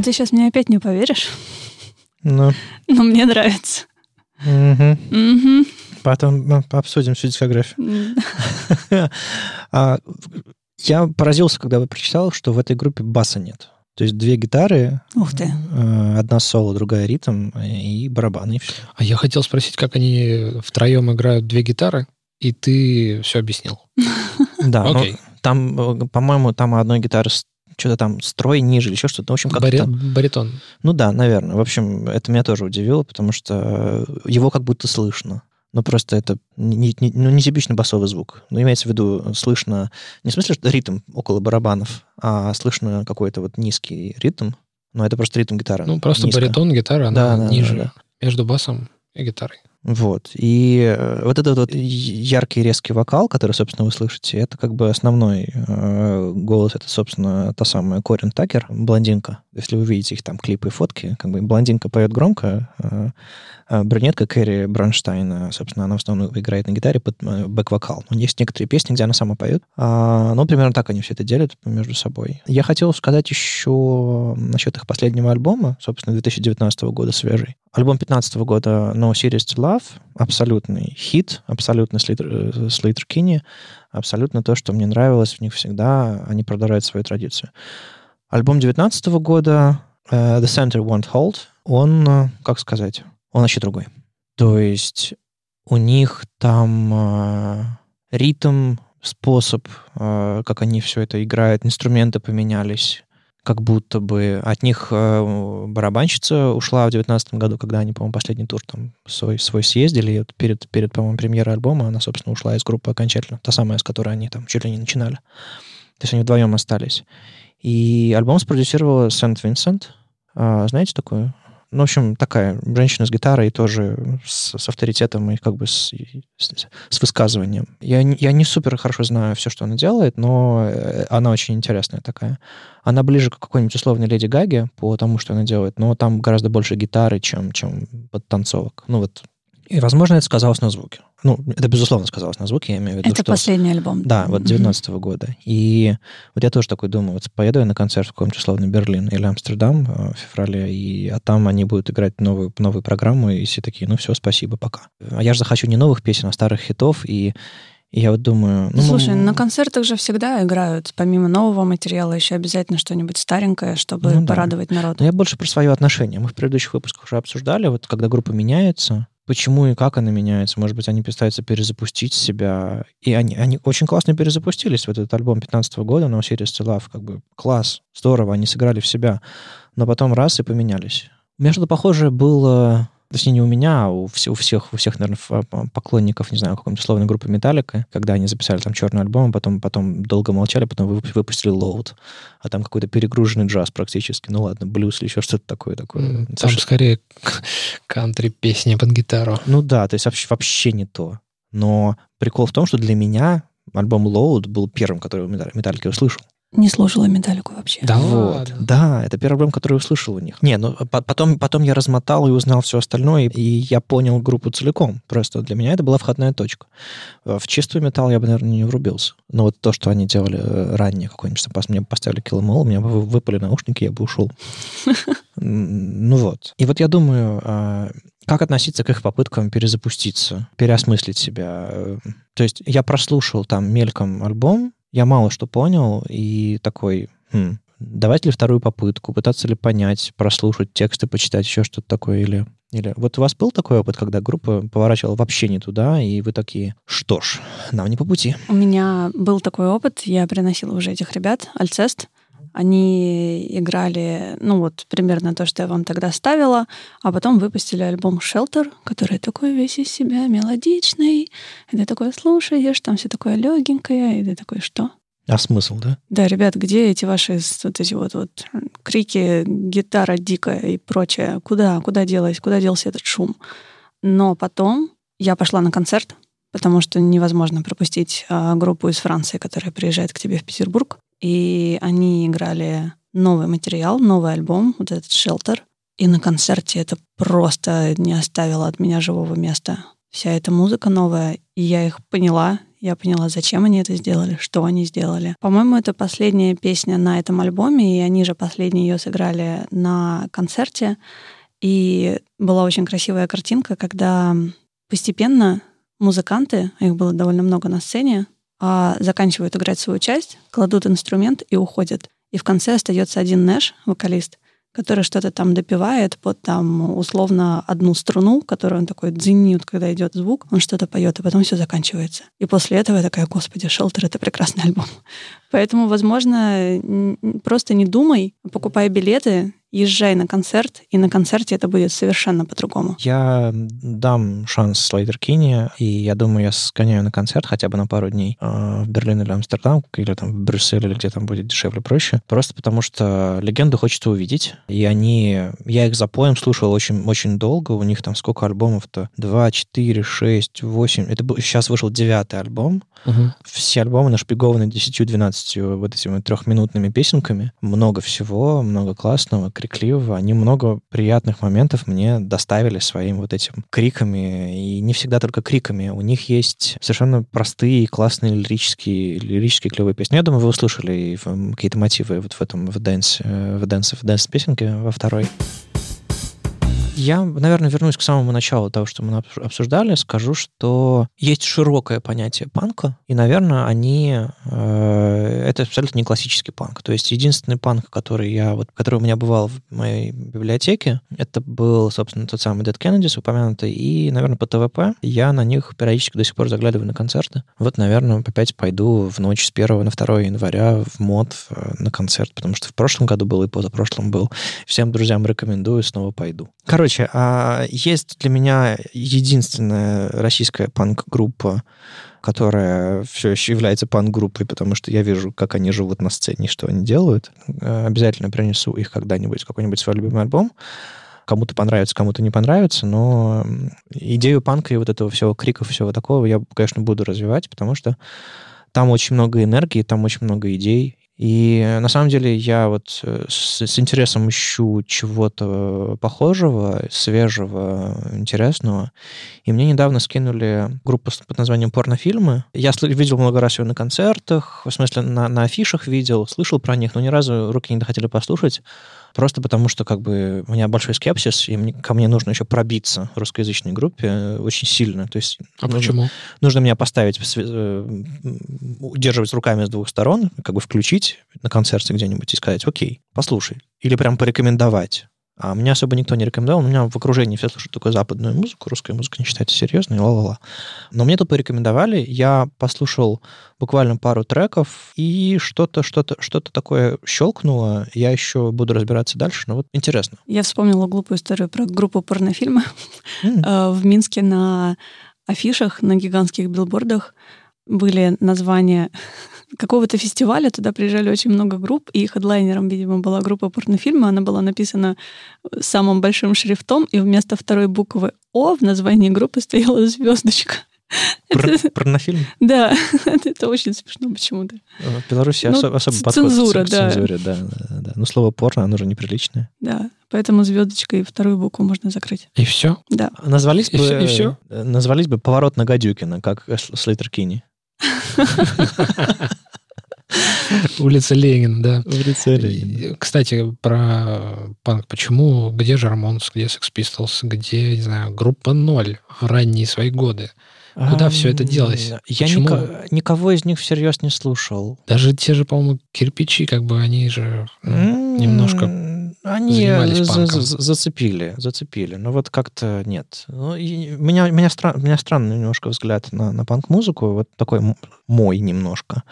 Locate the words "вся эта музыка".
290.10-290.90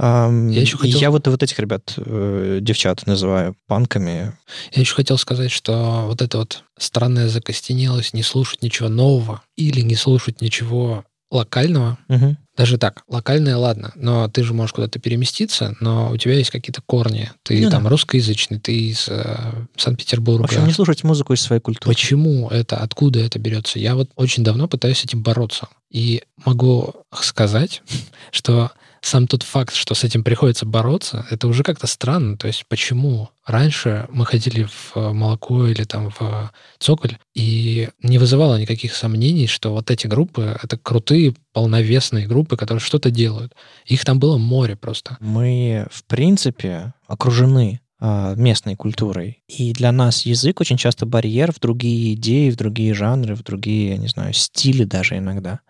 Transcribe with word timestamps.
Я 0.00 0.28
еще 0.60 0.78
хотел... 0.78 1.00
Я 1.00 1.10
вот, 1.10 1.26
вот 1.26 1.42
этих 1.42 1.58
ребят, 1.58 1.94
э, 1.96 2.60
девчат, 2.62 3.04
называю 3.06 3.56
панками. 3.66 4.32
Я 4.72 4.82
еще 4.82 4.94
хотел 4.94 5.18
сказать, 5.18 5.50
что 5.50 6.04
вот 6.06 6.22
это 6.22 6.38
вот 6.38 6.62
странная 6.78 7.28
закостенелость, 7.28 8.14
не 8.14 8.22
слушать 8.22 8.62
ничего 8.62 8.88
нового 8.88 9.42
или 9.56 9.80
не 9.80 9.96
слушать 9.96 10.40
ничего 10.40 11.04
локального, 11.32 11.98
угу. 12.08 12.36
Даже 12.58 12.76
так, 12.76 13.04
локальное, 13.06 13.56
ладно, 13.56 13.92
но 13.94 14.28
ты 14.28 14.42
же 14.42 14.52
можешь 14.52 14.72
куда-то 14.72 14.98
переместиться, 14.98 15.76
но 15.78 16.10
у 16.10 16.16
тебя 16.16 16.34
есть 16.34 16.50
какие-то 16.50 16.82
корни. 16.84 17.30
Ты 17.44 17.62
ну, 17.62 17.70
там 17.70 17.84
да. 17.84 17.88
русскоязычный, 17.88 18.58
ты 18.58 18.76
из 18.76 19.06
э, 19.08 19.52
Санкт-Петербурга. 19.76 20.42
В 20.42 20.46
общем, 20.46 20.66
не 20.66 20.72
слушать 20.72 21.04
музыку 21.04 21.32
из 21.32 21.40
своей 21.40 21.62
культуры. 21.62 21.94
Почему 21.94 22.48
это, 22.48 22.76
откуда 22.78 23.20
это 23.20 23.38
берется? 23.38 23.78
Я 23.78 23.94
вот 23.94 24.10
очень 24.16 24.42
давно 24.42 24.66
пытаюсь 24.66 24.98
с 24.98 25.04
этим 25.04 25.22
бороться. 25.22 25.68
И 25.88 26.24
могу 26.44 26.94
сказать, 27.12 27.80
что 28.32 28.72
сам 29.00 29.26
тот 29.26 29.42
факт, 29.42 29.74
что 29.74 29.94
с 29.94 30.04
этим 30.04 30.24
приходится 30.24 30.66
бороться, 30.66 31.26
это 31.30 31.48
уже 31.48 31.62
как-то 31.62 31.86
странно. 31.86 32.36
То 32.36 32.46
есть 32.46 32.64
почему 32.68 33.30
раньше 33.46 34.06
мы 34.10 34.26
ходили 34.26 34.64
в 34.64 34.92
э, 34.96 35.12
молоко 35.12 35.66
или 35.66 35.84
там 35.84 36.10
в 36.10 36.52
цоколь, 36.78 37.18
и 37.34 37.88
не 38.02 38.18
вызывало 38.18 38.58
никаких 38.60 38.94
сомнений, 38.94 39.46
что 39.46 39.72
вот 39.72 39.90
эти 39.90 40.06
группы— 40.06 40.58
это 40.62 40.76
крутые, 40.76 41.34
полновесные 41.52 42.26
группы, 42.26 42.56
которые 42.56 42.80
что-то 42.80 43.10
делают. 43.10 43.54
Их 43.86 44.04
там 44.04 44.18
было 44.18 44.38
море 44.38 44.76
просто. 44.76 45.16
Мы, 45.20 45.86
в 45.90 46.04
принципе, 46.04 46.94
окружены 47.06 47.80
а, 48.00 48.36
местной 48.36 48.76
культурой. 48.76 49.42
И 49.48 49.72
для 49.72 49.90
нас 49.90 50.24
язык 50.24 50.60
очень 50.60 50.76
часто 50.76 51.04
барьер 51.04 51.52
в 51.52 51.58
другие 51.58 52.14
идеи, 52.14 52.50
в 52.50 52.56
другие 52.56 52.94
жанры, 52.94 53.34
в 53.34 53.42
другие, 53.42 53.98
не 53.98 54.06
знаю, 54.06 54.34
стили 54.34 54.84
даже 54.84 55.18
иногда. 55.18 55.60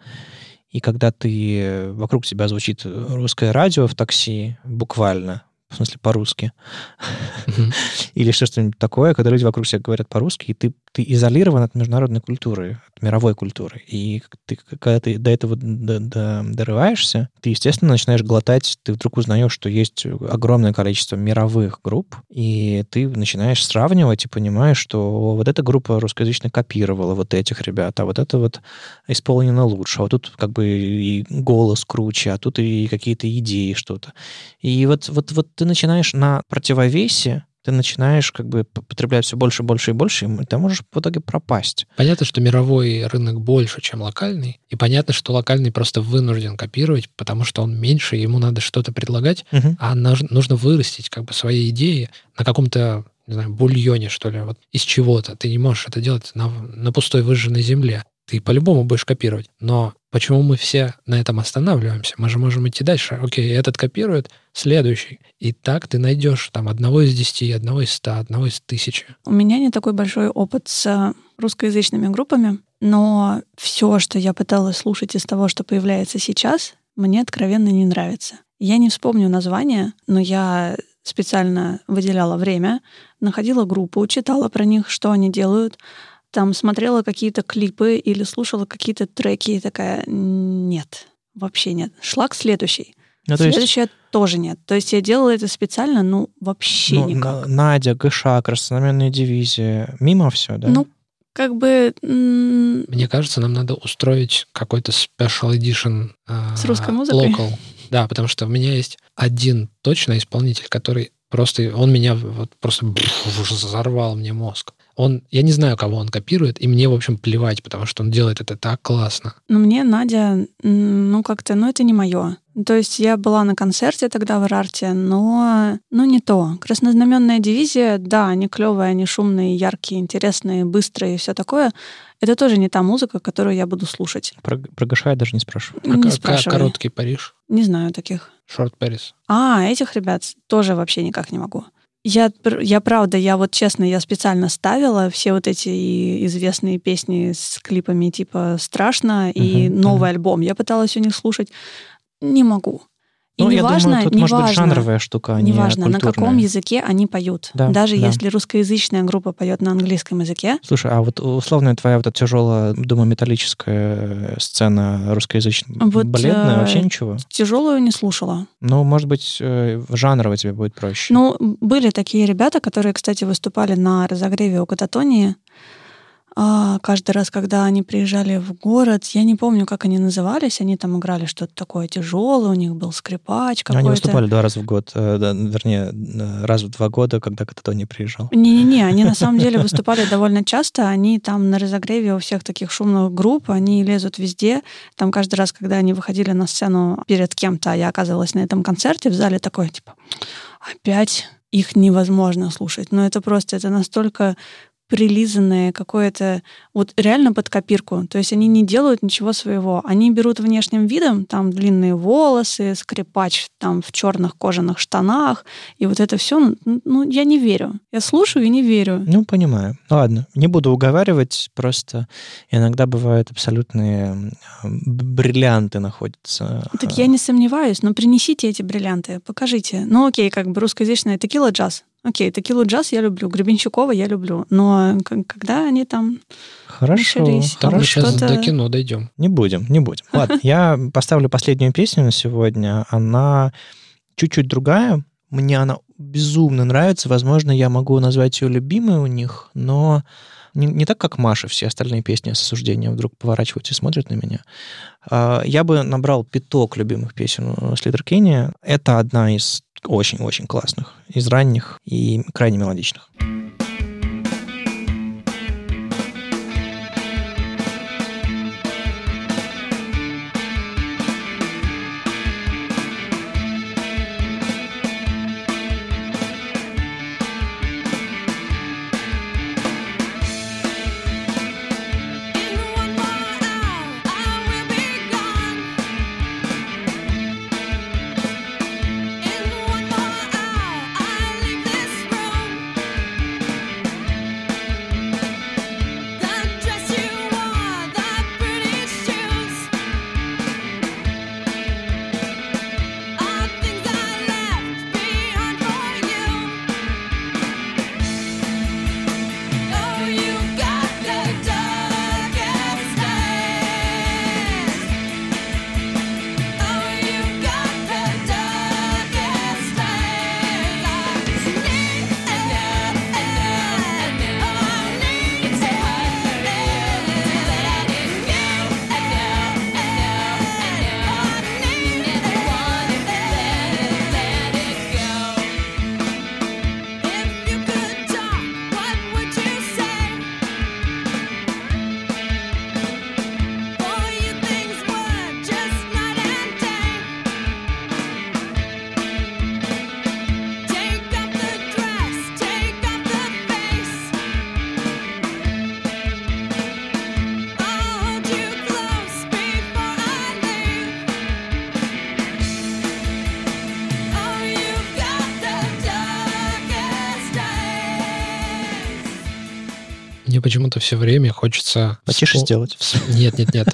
И 0.70 0.80
когда 0.80 1.10
ты 1.10 1.88
вокруг 1.92 2.26
тебя 2.26 2.48
звучит 2.48 2.82
русское 2.84 3.52
радио 3.52 3.86
в 3.86 3.94
такси, 3.94 4.58
буквально, 4.64 5.44
в 5.70 5.76
смысле 5.76 5.98
по-русски, 6.00 6.52
или 8.14 8.30
что-нибудь 8.30 8.78
такое, 8.78 9.14
когда 9.14 9.30
люди 9.30 9.44
вокруг 9.44 9.66
себя 9.66 9.80
говорят 9.80 10.08
по-русски, 10.08 10.50
и 10.50 10.54
ты, 10.54 10.74
ты 10.92 11.04
изолирован 11.06 11.62
от 11.62 11.74
международной 11.74 12.20
культуры, 12.20 12.80
мировой 13.02 13.34
культуры. 13.34 13.82
И 13.86 14.22
ты, 14.46 14.56
когда 14.56 15.00
ты 15.00 15.18
до 15.18 15.30
этого 15.30 15.56
до, 15.56 16.00
до, 16.00 16.42
дорываешься, 16.44 17.28
ты, 17.40 17.50
естественно, 17.50 17.92
начинаешь 17.92 18.22
глотать, 18.22 18.78
ты 18.82 18.92
вдруг 18.92 19.16
узнаешь, 19.16 19.52
что 19.52 19.68
есть 19.68 20.06
огромное 20.06 20.72
количество 20.72 21.16
мировых 21.16 21.80
групп, 21.82 22.16
и 22.28 22.84
ты 22.90 23.08
начинаешь 23.08 23.64
сравнивать 23.64 24.24
и 24.24 24.28
понимаешь, 24.28 24.78
что 24.78 25.34
вот 25.34 25.48
эта 25.48 25.62
группа 25.62 26.00
русскоязычно 26.00 26.50
копировала 26.50 27.14
вот 27.14 27.34
этих 27.34 27.62
ребят, 27.62 27.98
а 28.00 28.04
вот 28.04 28.18
это 28.18 28.38
вот 28.38 28.60
исполнено 29.06 29.64
лучше, 29.64 30.00
а 30.00 30.02
вот 30.02 30.10
тут 30.10 30.32
как 30.36 30.50
бы 30.52 30.66
и 30.66 31.26
голос 31.28 31.84
круче, 31.84 32.32
а 32.32 32.38
тут 32.38 32.58
и 32.58 32.86
какие-то 32.88 33.28
идеи, 33.38 33.72
что-то. 33.74 34.12
И 34.60 34.86
вот, 34.86 35.08
вот, 35.08 35.32
вот 35.32 35.48
ты 35.54 35.64
начинаешь 35.64 36.12
на 36.12 36.42
противовесе 36.48 37.44
ты 37.68 37.72
начинаешь 37.72 38.32
как 38.32 38.48
бы 38.48 38.64
потреблять 38.64 39.26
все 39.26 39.36
больше, 39.36 39.62
больше 39.62 39.90
и 39.90 39.94
больше, 39.94 40.24
и 40.24 40.44
ты 40.46 40.56
можешь 40.56 40.80
в 40.90 40.98
итоге 40.98 41.20
пропасть. 41.20 41.86
Понятно, 41.96 42.24
что 42.24 42.40
мировой 42.40 43.06
рынок 43.06 43.42
больше, 43.42 43.82
чем 43.82 44.00
локальный, 44.00 44.58
и 44.70 44.74
понятно, 44.74 45.12
что 45.12 45.34
локальный 45.34 45.70
просто 45.70 46.00
вынужден 46.00 46.56
копировать, 46.56 47.10
потому 47.14 47.44
что 47.44 47.60
он 47.60 47.78
меньше, 47.78 48.16
ему 48.16 48.38
надо 48.38 48.62
что-то 48.62 48.90
предлагать, 48.90 49.44
угу. 49.52 49.76
а 49.78 49.94
нужно 49.94 50.56
вырастить 50.56 51.10
как 51.10 51.26
бы 51.26 51.34
свои 51.34 51.68
идеи 51.68 52.08
на 52.38 52.44
каком-то 52.46 53.04
не 53.26 53.34
знаю, 53.34 53.50
бульоне, 53.50 54.08
что 54.08 54.30
ли, 54.30 54.40
вот 54.40 54.56
из 54.72 54.80
чего-то. 54.80 55.36
Ты 55.36 55.50
не 55.50 55.58
можешь 55.58 55.88
это 55.88 56.00
делать 56.00 56.30
на, 56.32 56.48
на 56.48 56.90
пустой 56.90 57.20
выжженной 57.20 57.60
земле. 57.60 58.02
Ты 58.28 58.40
по-любому 58.40 58.84
будешь 58.84 59.04
копировать. 59.04 59.50
Но 59.58 59.94
Почему 60.10 60.40
мы 60.40 60.56
все 60.56 60.94
на 61.04 61.20
этом 61.20 61.38
останавливаемся? 61.38 62.14
Мы 62.16 62.30
же 62.30 62.38
можем 62.38 62.66
идти 62.66 62.82
дальше. 62.82 63.18
Окей, 63.22 63.50
этот 63.50 63.76
копирует, 63.76 64.30
следующий. 64.54 65.20
И 65.38 65.52
так 65.52 65.86
ты 65.86 65.98
найдешь 65.98 66.48
там 66.50 66.68
одного 66.68 67.02
из 67.02 67.14
десяти, 67.14 67.52
одного 67.52 67.82
из 67.82 67.92
ста, 67.92 68.18
одного 68.18 68.46
из 68.46 68.60
тысячи. 68.60 69.04
У 69.26 69.30
меня 69.30 69.58
не 69.58 69.70
такой 69.70 69.92
большой 69.92 70.28
опыт 70.28 70.66
с 70.68 71.14
русскоязычными 71.36 72.08
группами, 72.08 72.58
но 72.80 73.42
все, 73.56 73.98
что 73.98 74.18
я 74.18 74.32
пыталась 74.32 74.78
слушать 74.78 75.14
из 75.14 75.24
того, 75.24 75.48
что 75.48 75.62
появляется 75.62 76.18
сейчас, 76.18 76.74
мне 76.96 77.20
откровенно 77.20 77.68
не 77.68 77.84
нравится. 77.84 78.36
Я 78.58 78.78
не 78.78 78.88
вспомню 78.88 79.28
название, 79.28 79.92
но 80.06 80.18
я 80.20 80.76
специально 81.02 81.80
выделяла 81.86 82.38
время, 82.38 82.80
находила 83.20 83.64
группу, 83.64 84.06
читала 84.06 84.48
про 84.48 84.64
них, 84.64 84.88
что 84.88 85.10
они 85.10 85.30
делают, 85.30 85.78
там 86.30 86.54
смотрела 86.54 87.02
какие-то 87.02 87.42
клипы 87.42 87.96
или 87.96 88.22
слушала 88.22 88.64
какие-то 88.64 89.06
треки 89.06 89.52
и 89.52 89.60
такая, 89.60 90.04
нет, 90.06 91.08
вообще 91.34 91.72
нет. 91.72 91.92
Шла 92.00 92.28
к 92.28 92.34
следующей. 92.34 92.94
Ну, 93.28 93.36
Следующая 93.36 93.82
есть... 93.82 93.92
тоже 94.10 94.38
нет. 94.38 94.58
То 94.64 94.74
есть 94.74 94.94
я 94.94 95.02
делала 95.02 95.34
это 95.34 95.48
специально, 95.48 96.02
ну, 96.02 96.30
вообще 96.40 96.94
ну, 96.94 97.08
никак. 97.10 97.46
Надя, 97.46 97.94
ГШ, 97.94 98.22
Краснознаменная 98.42 99.10
дивизия, 99.10 99.94
мимо 100.00 100.30
все, 100.30 100.56
да? 100.56 100.68
Ну, 100.68 100.86
как 101.34 101.54
бы... 101.54 101.94
Мне 102.00 103.06
кажется, 103.06 103.42
нам 103.42 103.52
надо 103.52 103.74
устроить 103.74 104.46
какой-то 104.52 104.92
special 104.92 105.54
edition 105.54 106.12
э, 106.26 106.56
с 106.56 106.64
русской 106.64 106.90
музыкой. 106.90 107.30
Local. 107.30 107.52
Да, 107.90 108.08
потому 108.08 108.28
что 108.28 108.46
у 108.46 108.48
меня 108.48 108.72
есть 108.72 108.98
один 109.14 109.68
точно 109.82 110.16
исполнитель, 110.16 110.66
который 110.70 111.12
просто... 111.28 111.70
Он 111.76 111.92
меня 111.92 112.14
вот 112.14 112.56
просто 112.58 112.86
взорвал 112.86 114.16
мне 114.16 114.32
мозг 114.32 114.72
он, 114.98 115.22
я 115.30 115.42
не 115.42 115.52
знаю, 115.52 115.76
кого 115.76 115.96
он 115.96 116.08
копирует, 116.08 116.60
и 116.60 116.66
мне, 116.66 116.88
в 116.88 116.92
общем, 116.92 117.18
плевать, 117.18 117.62
потому 117.62 117.86
что 117.86 118.02
он 118.02 118.10
делает 118.10 118.40
это 118.40 118.56
так 118.56 118.82
классно. 118.82 119.34
Ну, 119.48 119.60
мне 119.60 119.84
Надя, 119.84 120.44
ну, 120.64 121.22
как-то, 121.22 121.54
ну, 121.54 121.68
это 121.68 121.84
не 121.84 121.92
мое. 121.92 122.36
То 122.66 122.74
есть 122.74 122.98
я 122.98 123.16
была 123.16 123.44
на 123.44 123.54
концерте 123.54 124.08
тогда 124.08 124.40
в 124.40 124.46
Рарте, 124.46 124.92
но, 124.94 125.78
ну, 125.92 126.04
не 126.04 126.18
то. 126.18 126.56
Краснознаменная 126.60 127.38
дивизия, 127.38 127.98
да, 127.98 128.26
они 128.26 128.48
клевые, 128.48 128.90
они 128.90 129.06
шумные, 129.06 129.54
яркие, 129.54 130.00
интересные, 130.00 130.64
быстрые 130.64 131.14
и 131.14 131.18
все 131.18 131.32
такое. 131.32 131.70
Это 132.20 132.34
тоже 132.34 132.56
не 132.56 132.68
та 132.68 132.82
музыка, 132.82 133.20
которую 133.20 133.54
я 133.54 133.68
буду 133.68 133.86
слушать. 133.86 134.34
Про, 134.42 134.58
про 134.58 134.84
Гаша 134.84 135.10
я 135.10 135.16
даже 135.16 135.30
не 135.34 135.40
спрашиваю. 135.40 135.80
Не 135.84 136.10
а. 136.10 136.50
Короткий 136.50 136.88
Париж? 136.88 137.36
Не 137.48 137.62
знаю 137.62 137.92
таких. 137.92 138.32
Шорт 138.46 138.76
Парис. 138.76 139.14
А, 139.28 139.62
этих 139.62 139.94
ребят 139.94 140.24
тоже 140.48 140.74
вообще 140.74 141.04
никак 141.04 141.30
не 141.30 141.38
могу. 141.38 141.66
Я, 142.04 142.30
я 142.60 142.80
правда, 142.80 143.16
я 143.18 143.36
вот 143.36 143.50
честно, 143.50 143.84
я 143.84 144.00
специально 144.00 144.48
ставила 144.48 145.10
все 145.10 145.32
вот 145.32 145.46
эти 145.46 146.24
известные 146.26 146.78
песни 146.78 147.32
с 147.32 147.58
клипами 147.62 148.10
типа 148.10 148.56
«Страшно» 148.58 149.30
и 149.30 149.66
uh-huh, 149.66 149.70
новый 149.70 150.08
uh-huh. 150.08 150.14
альбом. 150.14 150.40
Я 150.40 150.54
пыталась 150.54 150.96
у 150.96 151.00
них 151.00 151.14
слушать. 151.14 151.50
Не 152.20 152.44
могу. 152.44 152.82
И 153.38 153.44
ну, 153.44 153.50
неважно, 153.50 153.90
думаю, 153.90 154.04
тут 154.04 154.14
не 154.14 154.20
может 154.22 154.32
важно, 154.32 154.48
быть 154.48 154.56
жанровая 154.56 154.98
штука, 154.98 155.36
а 155.36 155.40
неважно, 155.40 155.84
не 155.84 155.90
на 155.90 156.00
каком 156.00 156.36
языке 156.38 156.82
они 156.84 157.06
поют. 157.06 157.50
Да, 157.54 157.68
Даже 157.68 157.96
да. 157.96 158.08
если 158.08 158.28
русскоязычная 158.28 159.04
группа 159.04 159.32
поет 159.32 159.62
на 159.62 159.70
английском 159.70 160.18
языке. 160.18 160.58
Слушай, 160.62 160.90
а 160.90 161.02
вот 161.02 161.20
условно 161.20 161.74
твоя 161.76 161.98
вот 161.98 162.08
эта 162.08 162.18
тяжелая, 162.18 162.74
думаю, 162.74 163.06
металлическая 163.06 164.34
сцена 164.40 165.14
русскоязычная, 165.14 165.76
вот, 165.78 166.06
бледная, 166.06 166.56
э, 166.56 166.58
вообще 166.58 166.80
ничего? 166.80 167.16
Тяжелую 167.28 167.80
не 167.80 167.92
слушала. 167.92 168.48
Ну, 168.60 168.82
может 168.82 169.06
быть, 169.06 169.38
э, 169.40 169.80
жанрово 169.88 170.36
тебе 170.36 170.52
будет 170.52 170.74
проще. 170.74 171.14
Ну, 171.14 171.36
были 171.38 171.90
такие 171.90 172.26
ребята, 172.26 172.58
которые, 172.58 172.92
кстати, 172.92 173.22
выступали 173.22 173.74
на 173.74 174.08
разогреве 174.08 174.60
у 174.60 174.66
Кататонии 174.66 175.36
а, 176.40 176.78
каждый 176.82 177.10
раз, 177.10 177.32
когда 177.32 177.64
они 177.64 177.82
приезжали 177.82 178.36
в 178.36 178.52
город, 178.52 179.04
я 179.06 179.24
не 179.24 179.34
помню, 179.34 179.66
как 179.66 179.84
они 179.84 179.98
назывались, 179.98 180.60
они 180.60 180.76
там 180.76 180.96
играли 180.96 181.24
что-то 181.26 181.52
такое 181.52 181.88
тяжелое, 181.88 182.50
у 182.50 182.54
них 182.54 182.76
был 182.76 182.92
скрипач 182.92 183.64
какой-то. 183.64 183.80
Они 183.80 183.90
выступали 183.90 184.28
два 184.28 184.42
раза 184.42 184.60
в 184.60 184.64
год, 184.64 184.92
э, 184.94 185.16
вернее, 185.18 185.92
раз 186.44 186.62
в 186.62 186.68
два 186.68 186.90
года, 186.90 187.18
когда 187.18 187.44
кто-то 187.44 187.72
не 187.72 187.86
приезжал. 187.86 188.28
Не-не-не, 188.30 188.84
они 188.84 189.02
на 189.02 189.16
самом 189.16 189.40
деле 189.40 189.58
выступали 189.58 190.04
довольно 190.08 190.44
часто, 190.44 190.86
они 190.86 191.18
там 191.18 191.50
на 191.50 191.58
разогреве 191.58 192.14
у 192.14 192.20
всех 192.20 192.44
таких 192.44 192.70
шумных 192.70 193.12
групп, 193.12 193.50
они 193.50 193.82
лезут 193.82 194.18
везде, 194.18 194.62
там 194.94 195.10
каждый 195.10 195.34
раз, 195.34 195.50
когда 195.50 195.74
они 195.78 195.92
выходили 195.92 196.30
на 196.30 196.46
сцену 196.46 197.02
перед 197.08 197.34
кем-то, 197.34 197.72
а 197.72 197.74
я 197.74 197.88
оказывалась 197.88 198.34
на 198.34 198.38
этом 198.38 198.62
концерте, 198.62 199.10
в 199.10 199.14
зале 199.14 199.40
такое, 199.40 199.70
типа, 199.70 199.94
опять 200.60 201.26
их 201.50 201.76
невозможно 201.76 202.50
слушать. 202.50 202.92
Но 202.92 203.06
это 203.06 203.20
просто, 203.20 203.56
это 203.56 203.70
настолько 203.70 204.36
прилизанное 204.88 205.72
какое-то, 205.72 206.42
вот 206.74 206.92
реально 206.96 207.32
под 207.32 207.48
копирку. 207.48 208.06
То 208.08 208.18
есть 208.18 208.32
они 208.32 208.46
не 208.46 208.64
делают 208.64 209.02
ничего 209.02 209.32
своего. 209.32 209.82
Они 209.84 210.10
берут 210.10 210.40
внешним 210.40 210.86
видом, 210.86 211.24
там 211.24 211.50
длинные 211.50 211.94
волосы, 211.94 212.74
скрипач 212.74 213.48
там 213.58 213.82
в 213.82 213.92
черных 213.92 214.36
кожаных 214.36 214.78
штанах, 214.78 215.44
и 215.78 215.86
вот 215.86 216.00
это 216.00 216.16
все, 216.16 216.38
ну, 216.64 216.80
ну, 216.84 217.08
я 217.08 217.24
не 217.24 217.38
верю. 217.38 217.74
Я 217.92 218.00
слушаю 218.00 218.44
и 218.44 218.48
не 218.48 218.62
верю. 218.62 219.04
Ну, 219.06 219.24
понимаю. 219.24 219.78
Ладно, 219.90 220.26
не 220.34 220.46
буду 220.46 220.72
уговаривать, 220.72 221.50
просто 221.54 222.08
иногда 222.50 222.86
бывают 222.86 223.30
абсолютные 223.30 224.32
бриллианты 224.62 225.80
находятся. 225.80 226.68
Так 226.80 226.96
я 226.96 227.06
не 227.06 227.18
сомневаюсь, 227.18 227.82
но 227.82 227.94
принесите 227.94 228.48
эти 228.48 228.62
бриллианты, 228.62 229.20
покажите. 229.20 229.84
Ну, 229.86 230.06
окей, 230.06 230.30
как 230.30 230.48
бы 230.48 230.60
русскоязычная 230.60 231.18
текила 231.18 231.50
джаз. 231.50 231.84
Окей, 232.08 232.30
текилу 232.30 232.64
джаз 232.64 232.92
я 232.92 233.02
люблю, 233.02 233.28
Гребенщикова 233.28 233.92
я 233.92 234.06
люблю, 234.06 234.46
но 234.48 234.96
когда 235.26 235.66
они 235.66 235.84
там 235.84 236.20
Хорошо, 236.66 237.20
начались, 237.20 237.56
хорошо. 237.56 237.76
Мы 237.76 237.84
сейчас 237.84 238.14
до 238.16 238.36
кино 238.38 238.68
дойдем. 238.70 239.10
Не 239.18 239.28
будем, 239.28 239.66
не 239.68 239.80
будем. 239.80 240.06
Ладно, 240.12 240.38
я 240.42 240.78
поставлю 240.94 241.28
последнюю 241.28 241.72
песню 241.72 242.04
на 242.04 242.10
сегодня. 242.10 242.86
Она 242.88 243.52
чуть-чуть 244.16 244.48
другая. 244.48 245.04
Мне 245.28 245.58
она 245.58 245.78
безумно 245.98 246.64
нравится. 246.64 247.10
Возможно, 247.10 247.50
я 247.50 247.68
могу 247.68 248.00
назвать 248.00 248.40
ее 248.40 248.48
любимой 248.48 248.96
у 249.00 249.06
них, 249.06 249.50
но 249.52 250.02
не, 250.58 250.66
не 250.66 250.84
так, 250.84 250.98
как 250.98 251.18
Маша, 251.18 251.48
все 251.48 251.68
остальные 251.68 252.02
песни 252.02 252.32
с 252.32 252.42
осуждением 252.42 252.92
вдруг 252.92 253.16
поворачиваются 253.16 253.72
и 253.72 253.76
смотрят 253.76 254.10
на 254.10 254.14
меня. 254.14 254.42
А, 255.08 255.42
я 255.44 255.64
бы 255.64 255.82
набрал 255.82 256.24
пяток 256.24 256.76
любимых 256.76 257.14
песен 257.14 257.54
Слидер 257.76 258.02
Кенни. 258.02 258.50
Это 258.62 258.98
одна 258.98 259.34
из 259.34 259.62
очень-очень 259.84 260.46
классных, 260.46 260.94
из 261.08 261.28
ранних 261.28 261.78
и 261.84 262.22
крайне 262.34 262.58
мелодичных. 262.58 263.08
Почему-то 370.48 370.80
все 370.80 370.96
время 370.96 371.30
хочется... 371.30 371.98
Потише 372.06 372.38
вспом- 372.38 372.44
сделать. 372.46 372.78
Нет, 373.10 373.36
нет, 373.38 373.52
нет. 373.54 373.68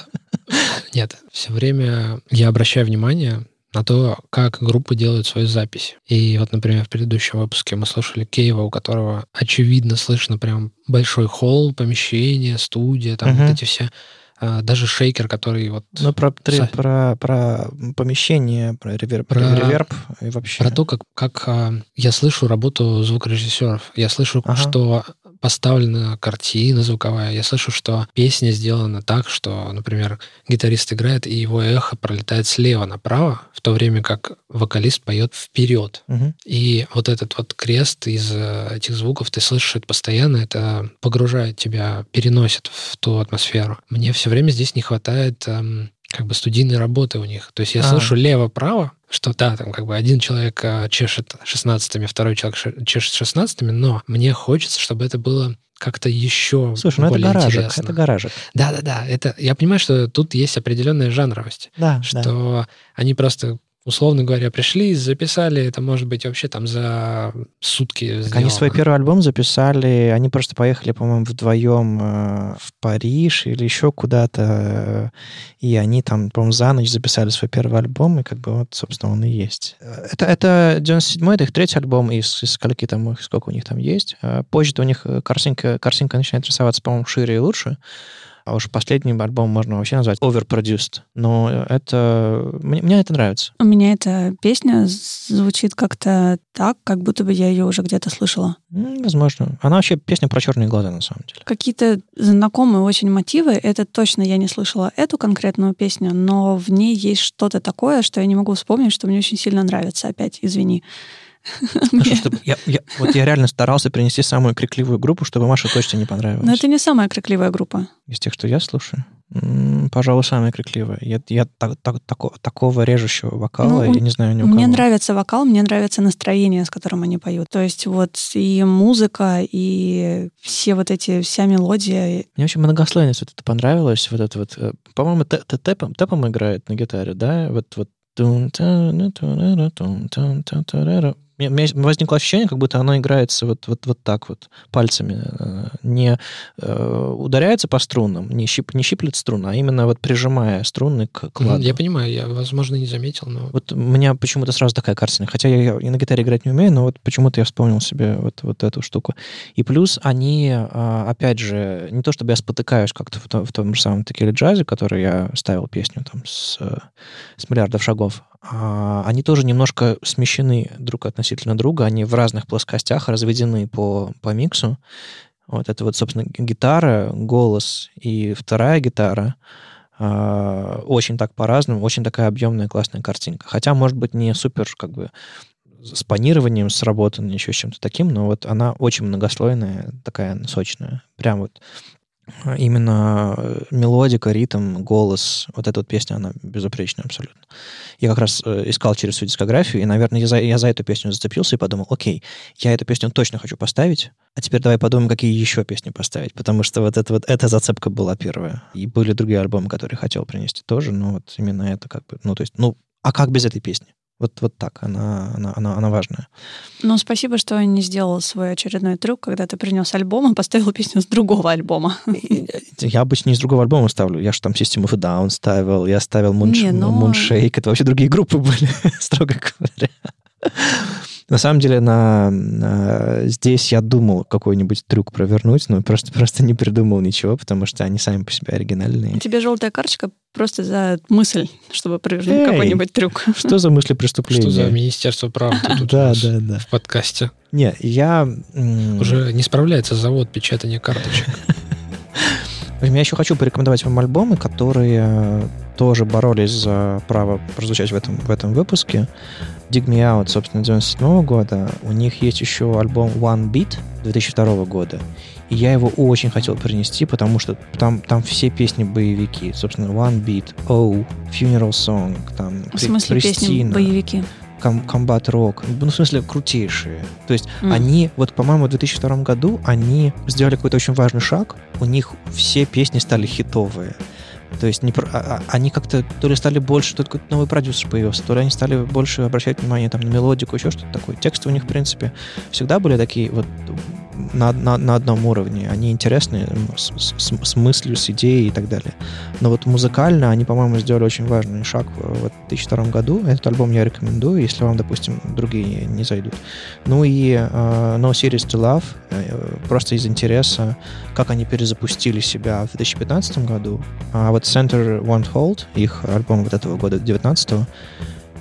Нет, 0.92 1.16
все 1.32 1.52
время 1.52 2.20
я 2.30 2.48
обращаю 2.48 2.84
внимание 2.86 3.46
на 3.72 3.82
то, 3.84 4.18
как 4.30 4.58
группы 4.60 4.94
делают 4.94 5.26
свою 5.26 5.46
запись. 5.46 5.96
И 6.06 6.36
вот, 6.38 6.52
например, 6.52 6.84
в 6.84 6.88
предыдущем 6.88 7.38
выпуске 7.40 7.74
мы 7.76 7.86
слушали 7.86 8.24
Кейва, 8.24 8.62
у 8.62 8.70
которого 8.70 9.24
очевидно 9.32 9.96
слышно 9.96 10.36
прям 10.38 10.72
большой 10.86 11.26
холл, 11.26 11.72
помещение, 11.72 12.58
студия, 12.58 13.16
там 13.16 13.30
Мгм. 13.30 13.46
вот 13.46 13.52
эти 13.54 13.64
все... 13.64 13.90
а, 14.38 14.62
Даже 14.62 14.86
шейкер, 14.86 15.26
который 15.28 15.68
вот... 15.70 15.84
Ну, 15.98 16.12
про, 16.12 16.30
три- 16.30 16.60
про, 16.72 17.16
про 17.16 17.70
помещение, 17.96 18.74
про 18.74 18.96
реверб, 18.96 19.26
Про- 19.28 19.56
реверб 19.56 19.92
и 20.20 20.30
вообще. 20.30 20.62
Про 20.62 20.70
то, 20.70 20.84
как, 20.84 21.00
как 21.14 21.42
а, 21.48 21.72
я 21.96 22.12
слышу 22.12 22.46
работу 22.46 23.02
звукорежиссеров. 23.02 23.92
Я 23.96 24.08
слышу, 24.08 24.42
Ага. 24.44 24.56
что 24.56 25.04
поставлена 25.44 26.16
картина 26.16 26.82
звуковая. 26.82 27.30
Я 27.34 27.42
слышу, 27.42 27.70
что 27.70 28.08
песня 28.14 28.50
сделана 28.50 29.02
так, 29.02 29.28
что, 29.28 29.70
например, 29.74 30.18
гитарист 30.48 30.90
играет, 30.94 31.26
и 31.26 31.34
его 31.34 31.60
эхо 31.60 31.96
пролетает 31.96 32.46
слева 32.46 32.86
направо, 32.86 33.42
в 33.52 33.60
то 33.60 33.72
время 33.72 34.00
как 34.00 34.38
вокалист 34.48 35.02
поет 35.02 35.34
вперед. 35.34 36.02
Мгм. 36.06 36.34
И 36.46 36.86
вот 36.94 37.10
этот 37.10 37.36
вот 37.36 37.52
крест 37.52 38.06
из 38.06 38.32
э, 38.32 38.76
этих 38.76 38.94
звуков, 38.96 39.30
ты 39.30 39.42
слышишь 39.42 39.76
это 39.76 39.86
постоянно, 39.86 40.38
это 40.38 40.88
погружает 41.02 41.58
тебя, 41.58 42.06
переносит 42.10 42.70
в 42.72 42.96
ту 42.96 43.18
атмосферу. 43.18 43.78
Мне 43.90 44.14
все 44.14 44.30
время 44.30 44.48
здесь 44.50 44.74
не 44.74 44.80
хватает 44.80 45.46
эм, 45.46 45.90
как 46.16 46.26
бы 46.26 46.34
студийной 46.34 46.78
работы 46.78 47.18
у 47.18 47.24
них. 47.24 47.50
То 47.54 47.60
есть 47.60 47.74
я 47.74 47.80
А. 47.82 47.84
слышу 47.84 48.14
лево-право, 48.14 48.92
что 49.10 49.32
да, 49.34 49.56
там 49.56 49.72
как 49.72 49.86
бы 49.86 49.96
один 49.96 50.20
человек 50.20 50.60
э, 50.64 50.88
чешет 50.90 51.34
шестнадцатыми, 51.44 52.06
второй 52.06 52.36
человек 52.36 52.56
ше- 52.56 52.84
чешет 52.86 53.12
шестнадцатыми, 53.14 53.70
но 53.70 54.02
мне 54.06 54.32
хочется, 54.32 54.78
чтобы 54.80 55.04
это 55.04 55.18
было 55.18 55.56
как-то 55.78 56.08
еще 56.08 56.74
Слушай, 56.76 57.00
ну 57.00 57.06
это 57.08 57.18
гаражик, 57.18 57.50
интересно. 57.60 57.82
это 57.82 57.92
гаражик. 57.92 58.32
Да-да-да, 58.54 59.04
это 59.06 59.34
я 59.38 59.54
понимаю, 59.54 59.80
что 59.80 60.08
тут 60.08 60.34
есть 60.34 60.56
определенная 60.56 61.10
жанровость 61.10 61.70
Да, 61.76 61.96
да. 61.96 62.02
что 62.02 62.66
они 62.94 63.12
просто, 63.14 63.58
условно 63.86 64.24
говоря, 64.24 64.50
пришли, 64.50 64.94
записали, 64.94 65.62
это 65.62 65.82
может 65.82 66.08
быть 66.08 66.24
вообще 66.24 66.48
там 66.48 66.66
за 66.66 67.32
сутки 67.60 68.08
Так 68.08 68.22
сделано. 68.24 68.40
они 68.40 68.50
свой 68.50 68.70
первый 68.70 68.94
альбом 68.94 69.20
записали, 69.20 70.10
они 70.14 70.30
просто 70.30 70.54
поехали, 70.54 70.92
по-моему, 70.92 71.24
вдвоем 71.26 72.00
э, 72.00 72.54
в 72.58 72.72
Париж 72.80 73.46
или 73.46 73.62
еще 73.62 73.92
куда-то, 73.92 74.42
э, 74.42 75.10
и 75.60 75.76
они 75.76 76.00
там, 76.02 76.30
по-моему, 76.30 76.52
за 76.52 76.72
ночь 76.72 76.88
записали 76.88 77.28
свой 77.28 77.48
первый 77.50 77.78
альбом, 77.80 78.20
и 78.20 78.22
как 78.22 78.38
бы 78.38 78.52
вот, 78.60 78.68
собственно, 78.72 79.12
он 79.12 79.22
и 79.22 79.28
есть. 79.28 79.76
Э, 79.80 80.06
Это, 80.12 80.24
это 80.24 80.78
97-й, 80.80 81.34
это 81.34 81.44
их 81.44 81.52
третий 81.52 81.78
альбом 81.78 82.10
из, 82.10 82.42
из 82.42 82.52
скольки 82.52 82.86
там, 82.86 83.12
их- 83.12 83.20
сколько 83.22 83.50
у 83.50 83.52
них 83.52 83.64
там 83.64 83.76
есть. 83.76 84.16
Э, 84.22 84.44
Позже-то 84.48 84.80
у 84.80 84.86
них 84.86 85.02
э, 85.04 85.20
картинка, 85.20 85.78
картинка 85.78 86.16
начинает 86.16 86.46
рисоваться, 86.46 86.80
по-моему, 86.80 87.04
шире 87.04 87.34
и 87.34 87.38
лучше. 87.38 87.76
А 88.44 88.54
уж 88.54 88.70
последний 88.70 89.12
альбом 89.12 89.48
можно 89.48 89.76
вообще 89.76 89.96
назвать 89.96 90.18
overproduced. 90.20 91.00
Но 91.14 91.64
это... 91.68 92.50
Мне, 92.62 92.82
мне 92.82 93.00
это 93.00 93.14
нравится. 93.14 93.52
У 93.58 93.64
меня 93.64 93.92
эта 93.92 94.34
песня 94.42 94.84
звучит 94.86 95.74
как-то 95.74 96.38
так, 96.52 96.76
как 96.84 97.02
будто 97.02 97.24
бы 97.24 97.32
я 97.32 97.48
ее 97.48 97.64
уже 97.64 97.80
где-то 97.80 98.10
слышала. 98.10 98.56
Возможно. 98.70 99.58
Она 99.62 99.76
вообще 99.76 99.96
песня 99.96 100.28
про 100.28 100.40
черные 100.40 100.68
глаза, 100.68 100.90
на 100.90 101.00
самом 101.00 101.22
деле. 101.26 101.40
Какие-то 101.44 102.00
знакомые 102.16 102.82
очень 102.82 103.10
мотивы. 103.10 103.52
Это 103.52 103.86
точно 103.86 104.20
я 104.20 104.36
не 104.36 104.48
слышала 104.48 104.92
эту 104.94 105.16
конкретную 105.16 105.72
песню, 105.72 106.12
но 106.12 106.56
в 106.56 106.68
ней 106.68 106.94
есть 106.94 107.22
что-то 107.22 107.60
такое, 107.60 108.02
что 108.02 108.20
я 108.20 108.26
не 108.26 108.34
могу 108.34 108.52
вспомнить, 108.52 108.92
что 108.92 109.06
мне 109.06 109.18
очень 109.18 109.38
сильно 109.38 109.62
нравится. 109.62 110.08
Опять, 110.08 110.40
извини. 110.42 110.82
Хорошо, 111.90 112.14
чтобы 112.16 112.38
я, 112.44 112.56
я- 112.66 112.80
вот 112.98 113.14
я 113.14 113.24
реально 113.24 113.46
старался 113.46 113.90
принести 113.90 114.22
самую 114.22 114.54
крикливую 114.54 114.98
группу, 114.98 115.24
чтобы 115.24 115.46
Маше 115.46 115.68
точно 115.72 115.98
не 115.98 116.06
понравилось. 116.06 116.46
Но 116.46 116.54
это 116.54 116.66
не 116.68 116.78
самая 116.78 117.08
крикливая 117.08 117.50
группа. 117.50 117.88
Из 118.06 118.18
тех, 118.18 118.32
что 118.32 118.46
я 118.48 118.60
слушаю. 118.60 119.04
Пожалуй, 119.90 120.22
самая 120.22 120.52
крикливая. 120.52 120.98
Я, 121.00 121.20
я 121.28 121.46
так- 121.58 121.76
так- 121.82 122.00
тако- 122.06 122.34
такого 122.40 122.82
режущего 122.82 123.36
вокала, 123.36 123.84
Ну, 123.84 123.94
я 123.94 124.00
не 124.00 124.10
знаю 124.10 124.36
ни 124.36 124.42
у 124.42 124.46
Мне 124.46 124.64
кого. 124.64 124.72
нравится 124.74 125.14
вокал, 125.14 125.44
мне 125.44 125.62
нравится 125.62 126.02
настроение, 126.02 126.64
с 126.64 126.70
которым 126.70 127.02
они 127.02 127.18
поют. 127.18 127.48
То 127.50 127.60
есть 127.60 127.86
вот 127.86 128.16
и 128.34 128.62
музыка, 128.64 129.40
и 129.42 130.28
все 130.40 130.74
вот 130.74 130.90
эти, 130.90 131.20
вся 131.22 131.46
мелодия. 131.46 132.24
Мне 132.36 132.44
очень 132.44 132.60
многослойность 132.60 133.20
вот 133.20 133.32
это 133.32 133.42
понравилось. 133.42 134.08
Вот 134.10 134.20
это 134.20 134.38
вот, 134.38 134.54
э, 134.56 134.72
по-моему, 134.94 135.24
Тэ- 135.24 135.42
Тэ- 135.46 135.58
Тэпом, 135.58 135.94
Тэпом 135.94 136.26
играет 136.28 136.68
на 136.68 136.74
гитаре, 136.74 137.14
да? 137.14 137.48
Вот, 137.50 137.66
вот. 137.76 137.88
У 141.38 141.42
меня 141.42 141.66
возникло 141.74 142.16
ощущение, 142.16 142.48
как 142.48 142.58
будто 142.58 142.78
оно 142.78 142.96
играется 142.96 143.46
вот, 143.46 143.66
вот, 143.66 143.86
вот 143.86 143.98
так 144.02 144.28
вот, 144.28 144.48
пальцами. 144.70 145.20
э, 145.38 145.64
Не 145.82 146.18
э, 146.58 147.14
ударяется 147.18 147.66
по 147.66 147.78
струнам, 147.78 148.30
не, 148.30 148.46
щип, 148.46 148.72
не 148.74 148.82
щиплет 148.82 149.16
струны, 149.16 149.48
а 149.48 149.54
именно 149.54 149.86
вот 149.86 149.98
прижимая 149.98 150.62
струны 150.62 151.08
к 151.08 151.30
кладу. 151.30 151.62
Я 151.62 151.74
понимаю, 151.74 152.12
я, 152.12 152.28
возможно, 152.28 152.76
не 152.76 152.86
заметил, 152.86 153.28
но... 153.28 153.48
Вот 153.52 153.72
у 153.72 153.76
меня 153.76 154.14
почему-то 154.14 154.52
сразу 154.52 154.74
такая 154.74 154.94
картина. 154.94 155.26
Хотя 155.26 155.48
я 155.48 155.78
и 155.78 155.90
на 155.90 155.96
гитаре 155.96 156.22
играть 156.22 156.44
не 156.44 156.52
умею, 156.52 156.72
но 156.72 156.84
вот 156.84 157.00
почему-то 157.00 157.40
я 157.40 157.44
вспомнил 157.44 157.80
себе 157.80 158.16
вот, 158.16 158.40
вот 158.42 158.62
эту 158.62 158.80
штуку. 158.82 159.14
И 159.56 159.62
плюс 159.64 159.98
они, 160.02 160.52
а, 160.54 161.06
опять 161.10 161.38
же, 161.38 161.88
не 161.90 162.02
то 162.02 162.12
чтобы 162.12 162.30
я 162.32 162.36
спотыкаюсь 162.36 162.92
как-то 162.92 163.18
в, 163.18 163.28
том- 163.28 163.44
в 163.44 163.52
том 163.52 163.74
же 163.74 163.80
самом 163.82 164.04
Текиле 164.04 164.30
Джазе, 164.30 164.64
который 164.64 165.02
я 165.02 165.30
ставил 165.34 165.66
песню 165.66 166.04
там 166.10 166.22
с, 166.24 166.58
с 167.36 167.50
миллиардов 167.50 167.82
шагов, 167.82 168.22
они 168.50 169.22
тоже 169.22 169.46
немножко 169.46 169.96
смещены 170.02 170.70
друг 170.78 171.06
относительно 171.06 171.56
друга, 171.56 171.84
они 171.84 172.04
в 172.04 172.14
разных 172.14 172.46
плоскостях 172.46 173.08
разведены 173.08 173.66
по, 173.68 174.12
по 174.20 174.30
миксу. 174.30 174.78
Вот 175.46 175.68
это 175.68 175.84
вот, 175.84 175.96
собственно, 175.96 176.24
гитара, 176.26 177.10
голос 177.12 177.90
и 177.96 178.34
вторая 178.34 178.80
гитара 178.80 179.34
а, 179.98 180.82
очень 180.86 181.16
так 181.18 181.34
по-разному, 181.34 181.82
очень 181.82 182.02
такая 182.02 182.28
объемная 182.28 182.68
классная 182.68 183.02
картинка. 183.02 183.46
Хотя, 183.48 183.74
может 183.74 183.96
быть, 183.96 184.14
не 184.14 184.34
супер 184.34 184.68
как 184.76 184.90
бы 184.90 185.10
с 185.82 186.02
панированием 186.02 186.70
сработана, 186.70 187.30
еще 187.30 187.52
с 187.52 187.56
чем-то 187.56 187.78
таким, 187.78 188.08
но 188.08 188.26
вот 188.26 188.46
она 188.46 188.72
очень 188.72 189.04
многослойная, 189.04 189.92
такая 190.02 190.42
сочная. 190.44 191.02
Прям 191.16 191.40
вот 191.40 191.60
а, 191.60 192.03
именно 192.56 193.34
э, 193.36 193.62
мелодика, 193.70 194.30
ритм, 194.30 194.82
голос, 194.82 195.46
вот 195.54 195.68
эта 195.68 195.80
вот 195.80 195.88
песня, 195.88 196.16
она 196.16 196.32
безупречная 196.42 197.04
абсолютно. 197.04 197.40
Я 197.98 198.08
как 198.10 198.18
раз 198.18 198.42
э, 198.44 198.64
искал 198.66 198.94
через 198.94 199.16
всю 199.16 199.26
дискографию, 199.26 199.82
и, 199.82 199.86
наверное, 199.86 200.20
я 200.20 200.26
за, 200.26 200.40
я 200.40 200.58
за 200.58 200.68
эту 200.68 200.84
песню 200.84 201.12
зацепился 201.12 201.56
и 201.56 201.58
подумал, 201.58 201.86
окей, 201.90 202.22
я 202.58 202.72
эту 202.72 202.84
песню 202.84 203.10
точно 203.10 203.38
хочу 203.38 203.56
поставить, 203.56 204.10
а 204.34 204.40
теперь 204.40 204.60
давай 204.60 204.78
подумаем, 204.78 205.08
какие 205.08 205.32
еще 205.32 205.64
песни 205.64 205.90
поставить, 205.90 206.34
потому 206.34 206.62
что 206.62 206.80
вот, 206.80 206.96
это, 206.96 207.12
вот 207.12 207.24
эта 207.26 207.48
зацепка 207.48 207.90
была 207.90 208.16
первая. 208.16 208.62
И 208.74 208.86
были 208.86 209.12
другие 209.12 209.40
альбомы, 209.40 209.68
которые 209.68 209.98
хотел 209.98 210.24
принести 210.24 210.62
тоже, 210.64 210.92
но 210.92 211.12
вот 211.12 211.34
именно 211.36 211.62
это 211.64 211.88
как 211.88 212.06
бы, 212.06 212.18
ну, 212.24 212.34
то 212.34 212.42
есть, 212.42 212.54
ну, 212.58 212.76
а 213.02 213.12
как 213.12 213.30
без 213.30 213.44
этой 213.44 213.60
песни? 213.60 213.88
Вот, 214.20 214.40
вот 214.40 214.56
так, 214.56 214.78
она, 214.82 215.32
она, 215.34 215.52
она, 215.56 215.76
она 215.76 215.90
важная. 215.90 216.28
Ну, 216.82 216.96
спасибо, 216.98 217.36
что 217.36 217.60
не 217.64 217.82
сделал 217.82 218.20
свой 218.20 218.52
очередной 218.52 218.96
трюк, 218.96 219.20
когда 219.20 219.46
ты 219.46 219.56
принес 219.56 219.92
альбом 219.94 220.30
и 220.32 220.34
поставил 220.34 220.72
песню 220.72 221.02
с 221.02 221.06
другого 221.06 221.50
альбома. 221.50 221.98
Я 222.80 223.00
обычно 223.00 223.30
не 223.30 223.34
из 223.34 223.40
другого 223.40 223.62
альбома 223.62 223.88
ставлю. 223.88 224.20
Я 224.20 224.30
же 224.32 224.40
там 224.40 224.52
System 224.52 224.84
of 224.84 224.94
a 224.94 224.96
Down 224.96 225.30
ставил, 225.30 225.86
я 225.86 225.98
ставил 225.98 226.32
Не, 226.32 226.70
но- 226.70 226.90
Moonshake. 226.90 227.54
Это 227.58 227.70
вообще 227.70 227.82
другие 227.84 228.08
группы 228.08 228.38
были, 228.38 228.68
строго 229.00 229.34
говоря. 229.58 229.90
На 231.30 231.38
самом 231.38 231.58
деле, 231.58 231.80
на, 231.80 232.30
на- 232.30 233.26
здесь 233.28 233.72
я 233.72 233.80
думал 233.80 234.24
какой-нибудь 234.24 234.84
трюк 234.86 235.10
провернуть, 235.10 235.70
но 235.70 235.80
просто, 235.80 236.12
просто 236.12 236.44
не 236.44 236.52
придумал 236.52 237.00
ничего, 237.00 237.38
потому 237.38 237.64
что 237.64 237.82
они 237.82 237.98
сами 237.98 238.22
по 238.24 238.30
себе 238.30 238.52
оригинальные. 238.52 239.20
Тебе 239.20 239.40
желтая 239.40 239.70
карточка 239.70 240.10
просто 240.34 240.62
за 240.64 240.98
мысль, 241.08 241.48
чтобы 241.72 241.98
провернуть 241.98 242.40
Эй! 242.40 242.46
какой-нибудь 242.46 242.92
трюк. 242.92 243.24
Что 243.38 243.56
за 243.56 243.70
мысли 243.70 243.94
преступления? 243.94 244.42
Что 244.42 244.50
за 244.50 244.70
Министерство 244.70 245.30
правды 245.30 245.60
тут 245.78 245.88
Да, 245.88 246.12
да, 246.22 246.38
да. 246.40 246.58
в 246.58 246.66
подкасте? 246.68 247.30
Не, 247.52 247.74
я... 247.80 248.28
Уже 249.00 249.32
не 249.32 249.42
справляется 249.42 249.94
завод 249.94 250.28
печатания 250.30 250.78
карточек. 250.78 251.26
Я 252.82 253.00
еще 253.00 253.16
хочу 253.16 253.34
порекомендовать 253.34 253.82
вам 253.84 253.98
альбомы, 253.98 254.36
которые 254.36 255.48
тоже 255.78 256.04
боролись 256.04 256.50
за 256.50 257.00
право 257.08 257.40
прозвучать 257.56 257.92
в 257.92 257.94
этом, 257.94 258.18
в 258.18 258.30
этом 258.30 258.52
выпуске. 258.52 259.08
Dig 259.74 259.86
Me 259.86 259.96
Out, 259.98 260.28
собственно, 260.28 260.62
97 260.62 261.22
года. 261.24 261.70
У 261.82 261.92
них 261.92 262.22
есть 262.22 262.40
еще 262.40 262.78
альбом 262.78 263.10
One 263.16 263.50
Beat 263.50 263.76
2002 264.04 264.64
года. 264.66 265.00
И 265.50 265.56
я 265.56 265.72
его 265.72 265.88
очень 265.96 266.30
хотел 266.30 266.54
принести, 266.56 267.04
потому 267.06 267.38
что 267.38 267.56
там, 267.78 268.00
там 268.00 268.22
все 268.22 268.50
песни 268.50 268.84
боевики. 268.84 269.52
Собственно, 269.52 269.86
One 269.92 270.24
Beat, 270.24 270.54
Oh, 270.68 271.04
Funeral 271.32 271.70
Song, 271.70 272.16
там, 272.36 272.64
В 272.72 272.78
смысле 272.78 273.20
песни 273.20 273.48
Christina, 273.62 273.72
боевики? 273.72 274.24
Ком- 274.60 274.82
Combat 274.86 275.24
Rock. 275.26 275.64
Ну, 275.80 275.90
в 275.90 275.94
смысле, 275.94 276.22
крутейшие. 276.22 277.04
То 277.26 277.32
есть 277.34 277.46
М. 277.60 277.72
они, 277.72 278.10
вот, 278.16 278.32
по-моему, 278.32 278.64
в 278.66 278.68
2002 278.68 279.16
году 279.22 279.60
они 279.64 280.12
сделали 280.26 280.56
какой-то 280.56 280.76
очень 280.76 280.94
важный 280.94 281.20
шаг. 281.20 281.56
У 281.80 281.84
них 281.84 282.12
все 282.32 282.64
песни 282.64 282.98
стали 282.98 283.26
хитовые. 283.26 283.94
То 284.60 284.66
есть 284.66 284.82
не 284.82 284.92
про- 284.92 285.08
а- 285.12 285.36
а- 285.36 285.42
они 285.48 285.70
как-то 285.70 286.04
то 286.20 286.28
ли 286.28 286.36
стали 286.36 286.58
больше, 286.58 286.94
то 286.94 287.02
ли 287.02 287.06
какой-то 287.06 287.26
новый 287.30 287.46
продюсер 287.46 287.88
появился, 287.88 288.22
то 288.22 288.34
ли 288.34 288.40
они 288.40 288.50
стали 288.50 288.84
больше 288.84 289.22
обращать 289.22 289.60
внимание 289.60 289.88
там, 289.88 290.00
на 290.00 290.08
мелодику, 290.08 290.56
еще 290.56 290.70
что-то 290.70 290.92
такое. 290.92 291.16
Тексты 291.16 291.48
у 291.48 291.52
них, 291.52 291.64
в 291.64 291.66
принципе, 291.66 292.12
всегда 292.50 292.78
были 292.78 292.96
такие 292.96 293.30
вот 293.30 293.46
на, 294.32 294.52
на, 294.52 294.78
на 294.78 294.94
одном 294.94 295.26
уровне. 295.26 295.68
Они 295.70 295.90
интересны 295.90 296.46
с, 296.76 296.92
с, 296.96 297.32
с 297.42 297.56
мыслью, 297.56 297.96
с 297.96 298.10
идеей 298.10 298.48
и 298.48 298.50
так 298.50 298.68
далее. 298.68 298.94
Но 299.40 299.50
вот 299.50 299.66
музыкально 299.66 300.30
они, 300.30 300.44
по-моему, 300.44 300.78
сделали 300.78 301.04
очень 301.04 301.26
важный 301.26 301.64
шаг 301.64 301.86
в 301.96 302.30
2002 302.48 302.84
году. 302.86 303.22
Этот 303.26 303.46
альбом 303.48 303.72
я 303.72 303.84
рекомендую, 303.84 304.42
если 304.42 304.64
вам, 304.64 304.76
допустим, 304.76 305.20
другие 305.36 305.86
не 305.86 306.04
зайдут. 306.04 306.34
Ну 306.86 307.04
и 307.04 307.32
uh, 307.32 307.98
No 307.98 308.10
Series 308.10 308.46
to 308.46 308.60
Love, 308.60 308.84
uh, 309.10 309.68
просто 309.68 309.94
из 309.94 310.06
интереса, 310.06 310.76
как 311.14 311.30
они 311.30 311.44
перезапустили 311.44 312.20
себя 312.20 312.64
в 312.64 312.76
2015 312.76 313.38
году. 313.38 313.80
А 314.12 314.30
вот 314.30 314.44
Center 314.44 315.02
Won't 315.02 315.32
Hold, 315.32 315.64
их 315.74 316.04
альбом 316.04 316.44
вот 316.44 316.54
этого 316.54 316.76
года, 316.76 316.98
19 316.98 317.66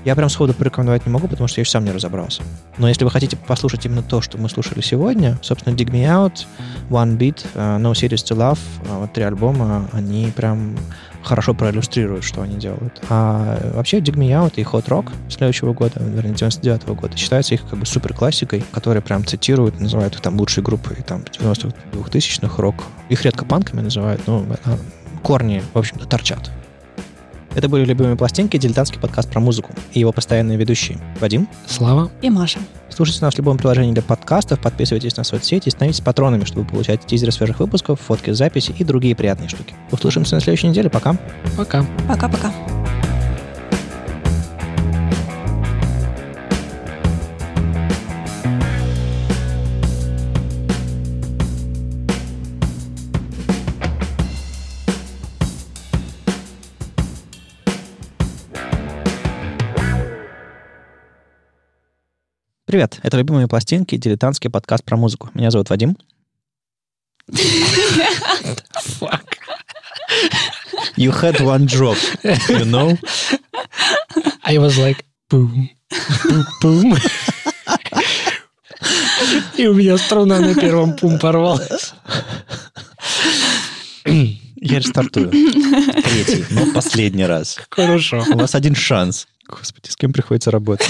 я 0.06 0.16
прям 0.16 0.30
сходу 0.30 0.54
порекомендовать 0.54 1.06
не 1.06 1.12
могу, 1.12 1.28
потому 1.28 1.47
что 1.47 1.60
я 1.60 1.62
еще 1.62 1.72
сам 1.72 1.86
не 1.86 1.91
разобрался. 1.91 2.43
Но 2.78 2.88
если 2.88 3.04
вы 3.04 3.12
хотите 3.12 3.38
послушать 3.38 3.86
именно 3.86 4.04
то, 4.04 4.22
что 4.22 4.38
мы 4.38 4.49
слушали 4.49 4.82
сегодня, 4.82 5.38
собственно, 5.41 5.76
Dig 5.76 5.91
Me 5.91 6.04
Out, 6.04 6.45
One 6.89 7.18
Beat, 7.18 7.45
uh, 7.56 7.80
No 7.80 7.93
Series 7.93 8.24
to 8.26 8.36
Love, 8.36 8.60
uh, 8.86 8.99
вот 8.99 9.14
три 9.14 9.24
альбома, 9.24 9.89
они 9.93 10.32
прям 10.36 10.76
хорошо 11.24 11.54
проиллюстрируют, 11.54 12.24
что 12.24 12.41
они 12.41 12.58
делают. 12.58 13.01
А 13.10 13.72
вообще 13.74 13.99
Dig 13.99 14.16
Me 14.16 14.30
Out 14.30 14.54
и 14.58 14.64
Hot 14.64 14.88
Rock 14.88 15.12
следующего 15.30 15.74
года, 15.74 16.01
вернее, 16.04 16.34
99 16.34 16.84
-го 16.84 16.95
года, 16.95 17.18
считаются 17.18 17.54
их 17.54 17.68
как 17.68 17.80
бы 17.80 17.86
супер 17.86 18.14
классикой, 18.14 18.64
которые 18.72 19.01
прям 19.01 19.26
цитируют, 19.26 19.80
называют 19.80 20.16
их 20.16 20.22
там 20.22 20.38
лучшей 20.38 20.64
группой 20.64 20.97
там 20.97 21.22
90-х, 21.22 21.76
2000-х 21.93 22.62
рок. 22.62 22.84
Их 23.10 23.24
редко 23.24 23.45
панками 23.45 23.82
называют, 23.82 24.22
но 24.28 24.45
корни, 25.22 25.64
в 25.74 25.80
общем-то, 25.80 26.06
торчат. 26.06 26.51
Это 27.56 27.70
были 27.70 27.86
«Любимые 27.86 28.16
пластинки», 28.16 28.58
дилетантский 28.58 28.99
подкаст 28.99 29.30
про 29.30 29.39
музыку. 29.39 29.72
И 29.93 29.99
его 29.99 30.12
постоянные 30.12 30.58
ведущие 30.58 30.97
Вадим, 31.20 31.47
Слава 31.68 32.12
и 32.22 32.30
Маша. 32.30 32.60
Слушайте 32.89 33.24
нас 33.26 33.34
в 33.34 33.38
любом 33.38 33.58
приложении 33.58 33.93
для 33.93 34.04
подкастов, 34.04 34.60
подписывайтесь 34.60 35.18
на 35.18 35.24
соцсети 35.24 35.68
и 35.68 35.72
становитесь 35.72 36.01
патронами, 36.01 36.45
чтобы 36.45 36.68
получать 36.68 37.06
тизеры 37.06 37.32
свежих 37.32 37.60
выпусков, 37.60 37.99
фотки 37.99 38.32
записи 38.32 38.74
и 38.78 38.84
другие 38.84 39.16
приятные 39.16 39.49
штуки. 39.49 39.74
Услышимся 39.91 40.36
на 40.36 40.41
следующей 40.41 40.68
неделе. 40.68 40.89
Пока. 40.89 41.18
Пока. 41.58 41.86
Пока-пока. 42.08 42.51
Привет, 62.74 63.00
это 63.04 63.18
«Любимые 63.18 63.48
пластинки», 63.48 63.98
дилетантский 63.98 64.50
подкаст 64.50 64.84
про 64.84 64.98
музыку. 64.98 65.30
Меня 65.36 65.52
зовут 65.52 65.70
Вадим. 65.70 65.96
Fuck. 67.30 69.22
You 70.98 71.12
had 71.12 71.40
one 71.40 71.68
drop, 71.68 72.00
you 72.24 72.66
know? 72.66 72.98
I 74.44 74.58
was 74.58 74.80
like, 74.80 75.06
boom, 75.30 75.70
boom, 76.26 76.46
boom. 76.64 76.98
И 79.56 79.68
у 79.68 79.76
меня 79.76 79.96
струна 80.00 80.40
на 80.40 80.56
первом 80.56 80.96
пум 80.96 81.20
порвалась. 81.20 81.94
Я 84.04 84.80
рестартую. 84.80 85.30
Третий, 85.30 86.44
но 86.50 86.74
последний 86.74 87.28
раз. 87.28 87.60
Хорошо. 87.70 88.26
У 88.34 88.36
вас 88.40 88.56
один 88.56 88.74
шанс. 88.74 89.28
Господи, 89.48 89.92
с 89.92 89.96
кем 89.96 90.12
приходится 90.12 90.50
работать? 90.50 90.90